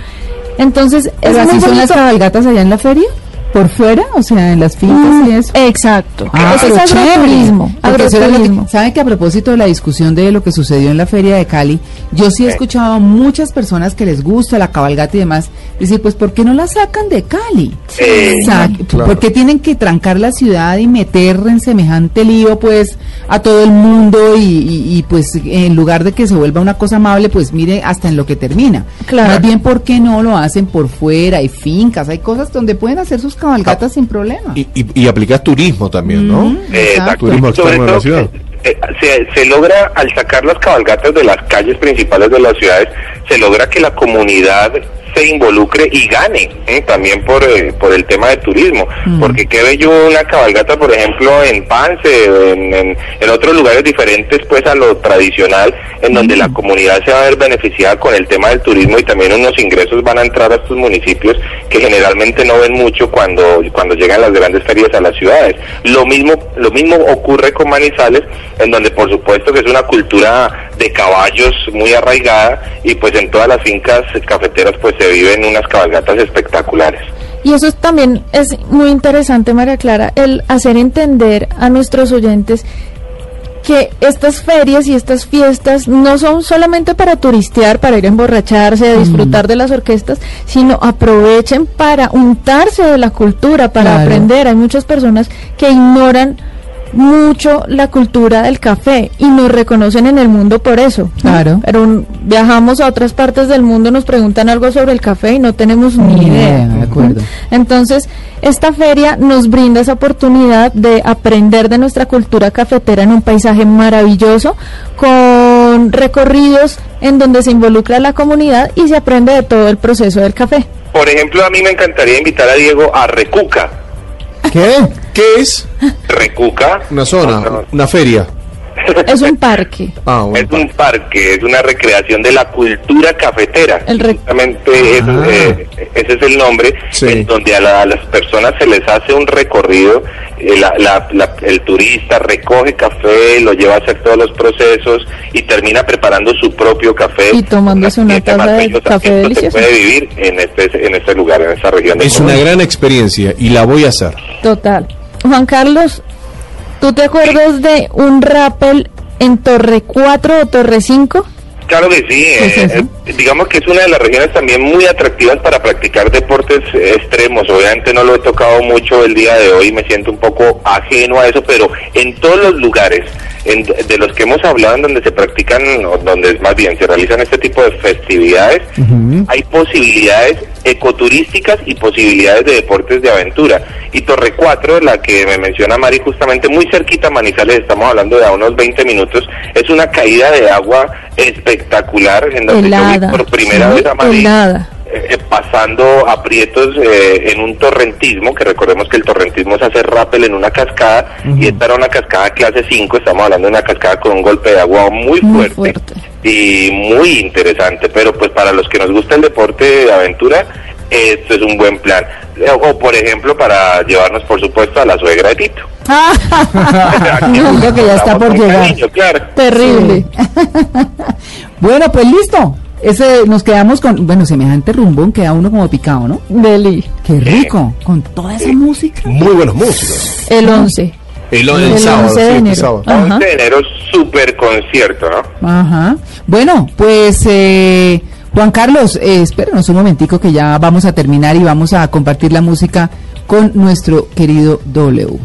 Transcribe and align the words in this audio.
Entonces, 0.58 1.10
¿Pero 1.20 1.38
es 1.38 1.48
así 1.48 1.60
son 1.60 1.76
las 1.76 1.90
cabalgatas 1.90 2.46
allá 2.46 2.62
en 2.62 2.70
la 2.70 2.78
feria? 2.78 3.08
¿Por 3.56 3.70
fuera? 3.70 4.02
O 4.14 4.22
sea, 4.22 4.52
en 4.52 4.60
las 4.60 4.76
fincas 4.76 5.26
y 5.26 5.30
eso. 5.30 5.50
Exacto. 5.54 6.28
Ah, 6.34 6.54
Eso 6.56 6.66
es 6.66 6.92
agroturismo. 6.92 7.72
Que- 7.80 7.86
agroturismo. 7.88 8.68
¿Saben 8.68 8.92
que 8.92 9.00
a 9.00 9.04
propósito 9.06 9.50
de 9.52 9.56
la 9.56 9.64
discusión 9.64 10.14
de 10.14 10.30
lo 10.30 10.42
que 10.42 10.52
sucedió 10.52 10.90
en 10.90 10.98
la 10.98 11.06
feria 11.06 11.36
de 11.36 11.46
Cali, 11.46 11.80
yo 12.12 12.30
sí 12.30 12.44
he 12.44 12.50
escuchado 12.50 12.92
a 12.92 12.98
muchas 12.98 13.52
personas 13.52 13.94
que 13.94 14.04
les 14.04 14.22
gusta 14.22 14.58
la 14.58 14.70
cabalgata 14.70 15.16
y 15.16 15.20
demás 15.20 15.48
decir, 15.80 16.02
pues, 16.02 16.14
¿por 16.14 16.34
qué 16.34 16.44
no 16.44 16.52
la 16.52 16.66
sacan 16.66 17.08
de 17.08 17.22
Cali? 17.22 17.72
Sea, 18.44 18.70
claro. 18.88 19.06
¿por 19.06 19.18
qué 19.18 19.30
tienen 19.30 19.58
que 19.60 19.74
trancar 19.74 20.20
la 20.20 20.32
ciudad 20.32 20.76
y 20.76 20.86
meter 20.86 21.40
en 21.48 21.60
semejante 21.60 22.26
lío, 22.26 22.58
pues, 22.58 22.98
a 23.26 23.38
todo 23.40 23.64
el 23.64 23.70
mundo 23.70 24.36
y, 24.36 24.42
y- 24.42 24.98
y, 24.98 25.02
pues, 25.04 25.32
en 25.44 25.74
lugar 25.74 26.04
de 26.04 26.12
que 26.12 26.26
se 26.26 26.34
vuelva 26.34 26.60
una 26.60 26.74
cosa 26.74 26.96
amable, 26.96 27.30
pues, 27.30 27.54
mire 27.54 27.82
hasta 27.82 28.08
en 28.08 28.16
lo 28.16 28.26
que 28.26 28.36
termina? 28.36 28.84
Claro. 29.06 29.28
Más 29.30 29.40
bien, 29.40 29.60
¿por 29.60 29.82
qué 29.82 29.98
no 29.98 30.22
lo 30.22 30.36
hacen 30.36 30.66
por 30.66 30.88
fuera? 30.88 31.38
Hay 31.38 31.48
fincas, 31.48 32.10
hay 32.10 32.18
cosas 32.18 32.52
donde 32.52 32.74
pueden 32.74 32.98
hacer 32.98 33.18
sus 33.18 33.34
cabalgatas 33.34 33.45
sin 33.88 34.06
problema. 34.06 34.52
Y, 34.54 34.66
y, 34.74 35.02
y 35.02 35.06
aplicás 35.08 35.42
turismo 35.42 35.90
también, 35.90 36.26
¿no? 36.28 36.46
Mm. 36.46 36.56
Eh, 36.72 36.88
Exacto. 36.96 37.26
Turismo 37.26 37.52
Sobre 37.52 37.76
externo 37.76 37.86
de 37.86 37.92
la 37.92 38.00
ciudad. 38.00 38.30
Eh, 38.66 38.76
se, 39.00 39.26
se 39.34 39.46
logra, 39.46 39.92
al 39.94 40.12
sacar 40.14 40.44
las 40.44 40.58
cabalgatas 40.58 41.14
de 41.14 41.24
las 41.24 41.36
calles 41.44 41.76
principales 41.78 42.30
de 42.30 42.40
las 42.40 42.56
ciudades, 42.58 42.88
se 43.28 43.38
logra 43.38 43.68
que 43.68 43.80
la 43.80 43.94
comunidad 43.94 44.72
se 45.16 45.26
involucre 45.26 45.88
y 45.90 46.06
gane 46.08 46.48
¿eh? 46.66 46.82
también 46.82 47.24
por, 47.24 47.42
eh, 47.42 47.72
por 47.80 47.92
el 47.92 48.04
tema 48.04 48.28
de 48.28 48.36
turismo. 48.38 48.86
Porque 49.18 49.46
qué 49.46 49.62
bello 49.62 49.90
una 50.06 50.22
cabalgata, 50.24 50.78
por 50.78 50.92
ejemplo, 50.92 51.42
en 51.42 51.64
Pance, 51.66 52.24
en, 52.24 52.74
en, 52.74 52.96
en 53.20 53.30
otros 53.30 53.54
lugares 53.54 53.82
diferentes 53.82 54.40
pues 54.46 54.64
a 54.66 54.74
lo 54.74 54.96
tradicional, 54.98 55.74
en 56.02 56.12
donde 56.12 56.36
la 56.36 56.48
comunidad 56.50 57.02
se 57.04 57.12
va 57.12 57.22
a 57.22 57.24
ver 57.30 57.36
beneficiada 57.36 57.98
con 57.98 58.14
el 58.14 58.26
tema 58.26 58.50
del 58.50 58.60
turismo 58.60 58.98
y 58.98 59.02
también 59.04 59.32
unos 59.32 59.58
ingresos 59.58 60.02
van 60.02 60.18
a 60.18 60.22
entrar 60.22 60.52
a 60.52 60.56
estos 60.56 60.76
municipios 60.76 61.38
que 61.70 61.80
generalmente 61.80 62.44
no 62.44 62.58
ven 62.58 62.74
mucho 62.74 63.10
cuando, 63.10 63.62
cuando 63.72 63.94
llegan 63.94 64.20
las 64.20 64.32
grandes 64.32 64.62
ferias 64.64 64.92
a 64.92 65.00
las 65.00 65.16
ciudades. 65.16 65.56
Lo 65.84 66.04
mismo, 66.04 66.34
lo 66.56 66.70
mismo 66.70 66.96
ocurre 66.96 67.52
con 67.52 67.70
Manizales, 67.70 68.22
en 68.58 68.70
donde 68.70 68.90
por 68.90 69.10
supuesto 69.10 69.52
que 69.52 69.60
es 69.60 69.66
una 69.66 69.82
cultura 69.82 70.70
de 70.78 70.92
caballos 70.92 71.52
muy 71.72 71.92
arraigada 71.92 72.60
y 72.84 72.94
pues 72.94 73.14
en 73.14 73.30
todas 73.30 73.48
las 73.48 73.62
fincas 73.62 74.02
cafeteras 74.26 74.74
pues 74.80 74.94
se 74.98 75.08
viven 75.10 75.44
unas 75.44 75.66
cabalgatas 75.68 76.16
espectaculares. 76.18 77.00
Y 77.44 77.52
eso 77.52 77.66
es 77.68 77.76
también 77.76 78.24
es 78.32 78.58
muy 78.70 78.90
interesante, 78.90 79.54
María 79.54 79.76
Clara, 79.76 80.12
el 80.16 80.42
hacer 80.48 80.76
entender 80.76 81.48
a 81.58 81.68
nuestros 81.68 82.10
oyentes 82.12 82.64
que 83.62 83.90
estas 84.00 84.42
ferias 84.42 84.86
y 84.86 84.94
estas 84.94 85.26
fiestas 85.26 85.88
no 85.88 86.18
son 86.18 86.44
solamente 86.44 86.94
para 86.94 87.16
turistear, 87.16 87.80
para 87.80 87.98
ir 87.98 88.04
a 88.04 88.08
emborracharse, 88.08 88.88
a 88.90 88.94
disfrutar 88.96 89.48
de 89.48 89.56
las 89.56 89.72
orquestas, 89.72 90.20
sino 90.46 90.78
aprovechen 90.80 91.66
para 91.66 92.08
untarse 92.12 92.84
de 92.84 92.96
la 92.96 93.10
cultura, 93.10 93.72
para 93.72 93.90
Claro. 93.90 94.04
aprender. 94.04 94.46
Hay 94.46 94.54
muchas 94.54 94.84
personas 94.84 95.28
que 95.58 95.68
ignoran 95.68 96.36
mucho 96.92 97.64
la 97.68 97.88
cultura 97.90 98.42
del 98.42 98.58
café 98.60 99.10
y 99.18 99.26
nos 99.28 99.50
reconocen 99.50 100.06
en 100.06 100.18
el 100.18 100.28
mundo 100.28 100.58
por 100.60 100.78
eso. 100.78 101.10
¿no? 101.22 101.30
Claro. 101.30 101.60
Pero 101.64 101.82
un- 101.82 102.06
viajamos 102.22 102.80
a 102.80 102.86
otras 102.86 103.12
partes 103.12 103.48
del 103.48 103.62
mundo, 103.62 103.90
nos 103.90 104.04
preguntan 104.04 104.48
algo 104.48 104.70
sobre 104.72 104.92
el 104.92 105.00
café 105.00 105.32
y 105.34 105.38
no 105.38 105.52
tenemos 105.54 105.96
ni 105.96 106.14
Ni 106.14 106.26
idea. 106.26 106.48
idea, 106.64 106.66
de 106.68 106.82
acuerdo. 106.82 107.20
Entonces, 107.50 108.08
esta 108.42 108.72
feria 108.72 109.16
nos 109.16 109.48
brinda 109.48 109.80
esa 109.80 109.94
oportunidad 109.94 110.72
de 110.72 111.02
aprender 111.04 111.68
de 111.68 111.78
nuestra 111.78 112.06
cultura 112.06 112.50
cafetera 112.50 113.02
en 113.02 113.12
un 113.12 113.22
paisaje 113.22 113.64
maravilloso, 113.64 114.56
con 114.96 115.92
recorridos 115.92 116.78
en 117.00 117.18
donde 117.18 117.42
se 117.42 117.50
involucra 117.50 117.98
la 118.00 118.12
comunidad 118.12 118.70
y 118.74 118.88
se 118.88 118.96
aprende 118.96 119.32
de 119.32 119.42
todo 119.42 119.68
el 119.68 119.76
proceso 119.76 120.20
del 120.20 120.34
café. 120.34 120.66
Por 120.92 121.08
ejemplo, 121.08 121.44
a 121.44 121.50
mí 121.50 121.60
me 121.62 121.70
encantaría 121.70 122.18
invitar 122.18 122.48
a 122.48 122.54
Diego 122.54 122.94
a 122.94 123.06
Recuca. 123.06 123.70
¿Qué? 124.52 124.88
¿Qué 125.12 125.34
es? 125.38 125.66
Recuca. 126.08 126.82
Una 126.90 127.04
zona, 127.04 127.64
una 127.72 127.86
feria. 127.86 128.26
Es 129.06 129.22
un 129.22 129.36
parque. 129.36 129.88
Ah, 130.04 130.24
Es 130.34 130.46
bueno. 130.48 130.64
un 130.64 130.68
parque, 130.70 131.34
es 131.34 131.42
una 131.42 131.62
recreación 131.62 132.22
de 132.22 132.32
la 132.32 132.44
cultura 132.50 133.12
cafetera. 133.14 133.80
El 133.86 133.98
re- 134.00 134.14
Justamente 134.14 134.70
Ah. 135.02 135.24
eh, 135.28 135.66
ese 135.94 136.12
es 136.14 136.22
el 136.22 136.36
nombre, 136.38 136.74
Sí. 136.90 137.06
en 137.08 137.26
donde 137.26 137.54
a, 137.54 137.60
la- 137.60 137.82
a 137.82 137.86
las 137.86 138.04
personas 138.06 138.52
se 138.58 138.66
les 138.66 138.86
hace 138.88 139.12
un 139.12 139.26
recorrido, 139.26 140.02
eh, 140.38 140.56
la- 140.58 140.74
la- 140.78 141.08
la- 141.12 141.34
el 141.42 141.60
turista 141.62 142.18
recoge 142.18 142.74
café, 142.74 143.40
lo 143.40 143.52
lleva 143.52 143.74
a 143.74 143.78
hacer 143.78 144.02
todos 144.02 144.16
los 144.18 144.30
procesos 144.32 145.06
y 145.32 145.42
termina 145.42 145.82
preparando 145.84 146.32
su 146.34 146.50
propio 146.54 146.94
café. 146.94 147.30
Y 147.32 147.42
tomándose 147.42 148.00
una 148.00 148.14
fiesta 148.14 148.36
taza 148.36 148.52
de 148.52 148.58
bellosa. 148.58 148.80
café 148.82 149.08
Esto 149.08 149.22
delicioso. 149.22 149.58
Se 149.58 149.64
puede 149.64 149.72
vivir 149.78 150.08
en 150.16 150.40
este, 150.40 150.86
en 150.86 150.94
este 150.94 151.14
lugar, 151.14 151.40
en 151.42 151.50
esta 151.52 151.70
región. 151.70 151.98
de 151.98 152.04
Es 152.06 152.18
una 152.18 152.26
Colombia. 152.28 152.44
gran 152.46 152.60
experiencia 152.60 153.34
y 153.38 153.48
la 153.50 153.64
voy 153.64 153.84
a 153.84 153.88
hacer. 153.88 154.14
Total. 154.42 154.86
Juan 155.22 155.46
Carlos, 155.46 156.02
¿tú 156.80 156.92
te 156.92 157.04
acuerdas 157.04 157.62
de 157.62 157.88
un 157.92 158.22
rappel 158.22 158.90
en 159.18 159.38
Torre 159.38 159.82
4 159.82 160.40
o 160.42 160.46
Torre 160.46 160.80
5? 160.80 161.26
Claro 161.66 161.88
que 161.88 161.96
sí, 161.96 162.04
¿Qué 162.06 162.46
es 162.46 162.58
eh, 162.58 162.84
eh, 163.06 163.12
digamos 163.12 163.48
que 163.48 163.58
es 163.58 163.66
una 163.66 163.82
de 163.82 163.88
las 163.88 164.00
regiones 164.00 164.32
también 164.32 164.62
muy 164.62 164.86
atractivas 164.86 165.38
para 165.38 165.60
practicar 165.60 166.10
deportes 166.10 166.60
eh, 166.74 166.92
extremos. 166.96 167.48
Obviamente 167.50 167.92
no 167.92 168.04
lo 168.04 168.14
he 168.14 168.18
tocado 168.20 168.62
mucho 168.62 169.04
el 169.04 169.14
día 169.14 169.34
de 169.36 169.52
hoy, 169.52 169.72
me 169.72 169.84
siento 169.84 170.12
un 170.12 170.18
poco 170.18 170.60
ajeno 170.64 171.18
a 171.18 171.26
eso, 171.26 171.42
pero 171.42 171.68
en 171.94 172.14
todos 172.20 172.36
los 172.36 172.54
lugares 172.54 173.10
en- 173.46 173.62
de 173.86 173.98
los 173.98 174.12
que 174.12 174.24
hemos 174.24 174.42
hablado, 174.44 174.76
en 174.76 174.82
donde 174.82 175.02
se 175.02 175.12
practican, 175.12 175.62
o 175.86 175.96
donde 175.98 176.38
más 176.40 176.54
bien 176.54 176.76
se 176.78 176.86
realizan 176.86 177.20
este 177.20 177.38
tipo 177.38 177.62
de 177.62 177.70
festividades, 177.72 178.62
hay 179.28 179.42
posibilidades 179.44 180.38
ecoturísticas 180.64 181.58
y 181.64 181.74
posibilidades 181.74 182.44
de 182.44 182.54
deportes 182.56 183.00
de 183.02 183.10
aventura. 183.10 183.62
Y 183.92 184.00
Torre 184.02 184.32
4, 184.34 184.80
la 184.80 185.00
que 185.00 185.24
me 185.26 185.38
menciona 185.38 185.78
Mari, 185.78 186.00
justamente 186.04 186.48
muy 186.48 186.66
cerquita 186.70 187.08
a 187.08 187.10
Manizales, 187.10 187.60
estamos 187.60 187.88
hablando 187.88 188.18
de 188.18 188.24
a 188.26 188.32
unos 188.32 188.54
20 188.56 188.84
minutos, 188.84 189.26
es 189.54 189.68
una 189.70 189.88
caída 189.90 190.30
de 190.32 190.50
agua 190.50 190.86
espectacular 191.16 192.28
en 192.34 192.46
donde 192.46 192.62
yo 192.70 192.76
Helada. 192.76 193.10
vi 193.10 193.16
por 193.16 193.26
primera 193.26 193.68
Sí, 193.70 193.76
vez 193.76 193.86
a 193.86 193.94
Mari 193.94 194.18
helada. 194.20 194.68
Eh, 194.90 195.06
eh, 195.10 195.18
pasando 195.28 196.08
aprietos 196.08 196.76
eh, 196.76 197.32
en 197.32 197.40
un 197.40 197.56
torrentismo, 197.56 198.34
que 198.34 198.44
recordemos 198.44 198.88
que 198.88 198.96
el 198.98 199.04
torrentismo 199.04 199.56
es 199.56 199.62
hacer 199.62 199.86
rappel 199.86 200.24
en 200.24 200.34
una 200.34 200.50
cascada, 200.50 201.16
y 201.38 201.48
esta 201.48 201.64
era 201.66 201.74
una 201.74 201.88
cascada 201.88 202.30
clase 202.30 202.64
5, 202.68 202.96
estamos 202.98 203.24
hablando 203.24 203.46
de 203.46 203.52
una 203.52 203.62
cascada 203.62 203.98
con 204.00 204.12
un 204.12 204.22
golpe 204.22 204.50
de 204.50 204.60
agua 204.60 204.88
muy 204.90 205.20
Muy 205.22 205.48
fuerte, 205.50 205.54
fuerte. 205.54 205.94
y 206.22 206.70
muy 206.72 207.18
interesante, 207.20 207.88
pero 207.88 208.12
pues 208.12 208.30
para 208.30 208.52
los 208.52 208.68
que 208.68 208.78
nos 208.78 208.90
gusta 208.92 209.16
el 209.16 209.22
deporte 209.22 209.64
de 209.86 209.92
aventura, 209.92 210.46
esto 210.90 211.34
es 211.34 211.42
un 211.42 211.56
buen 211.56 211.78
plan. 211.78 212.04
Eh, 212.36 212.46
O 212.62 212.78
por 212.78 212.94
ejemplo, 212.94 213.36
para 213.36 213.82
llevarnos 213.82 214.22
por 214.24 214.38
supuesto 214.40 214.80
a 214.80 214.84
la 214.86 214.96
suegra 214.98 215.30
de 215.30 215.34
Tito. 215.36 215.62
Digo 217.32 217.74
que 217.74 217.84
ya 217.84 217.94
está 217.96 218.18
por 218.18 218.32
llegar. 218.32 218.60
cariño, 218.62 218.88
claro. 218.90 219.20
Terrible. 219.34 220.04
Bueno, 221.58 221.90
pues 221.90 222.04
listo. 222.04 222.54
Ese 222.82 223.26
nos 223.26 223.42
quedamos 223.42 223.80
con, 223.80 224.06
bueno, 224.06 224.26
semejante 224.26 224.72
rumbón, 224.72 225.12
queda 225.12 225.32
uno 225.32 225.50
como 225.50 225.68
picado, 225.68 226.06
¿no? 226.08 226.20
Deli. 226.28 226.84
Qué 227.04 227.18
rico, 227.20 227.74
con 227.84 228.02
toda 228.02 228.36
esa 228.36 228.52
música. 228.52 229.02
Muy 229.06 229.34
buenos 229.34 229.54
músicos. 229.54 230.26
El 230.28 230.48
11. 230.48 230.94
El, 231.30 231.48
el 231.48 231.62
El 231.72 231.78
sábado, 231.78 232.08
11 232.08 232.20
de 232.20 232.30
sí, 232.30 232.36
enero. 232.36 232.56
sábado. 232.56 232.82
Ajá. 232.86 233.14
11 233.16 233.26
de 233.26 233.32
enero, 233.32 233.56
super 233.92 234.36
concierto, 234.36 235.06
¿no? 235.40 235.48
Ajá. 235.48 235.96
Bueno, 236.26 236.68
pues 236.76 237.22
eh, 237.26 238.02
Juan 238.32 238.50
Carlos, 238.52 238.96
eh, 239.02 239.22
espérenos 239.22 239.68
un 239.68 239.76
momentico 239.76 240.20
que 240.20 240.30
ya 240.32 240.58
vamos 240.58 240.84
a 240.84 240.92
terminar 240.92 241.34
y 241.36 241.42
vamos 241.42 241.72
a 241.72 241.88
compartir 241.88 242.32
la 242.32 242.42
música 242.42 242.90
con 243.26 243.50
nuestro 243.54 244.08
querido 244.14 244.60
W. 244.66 245.18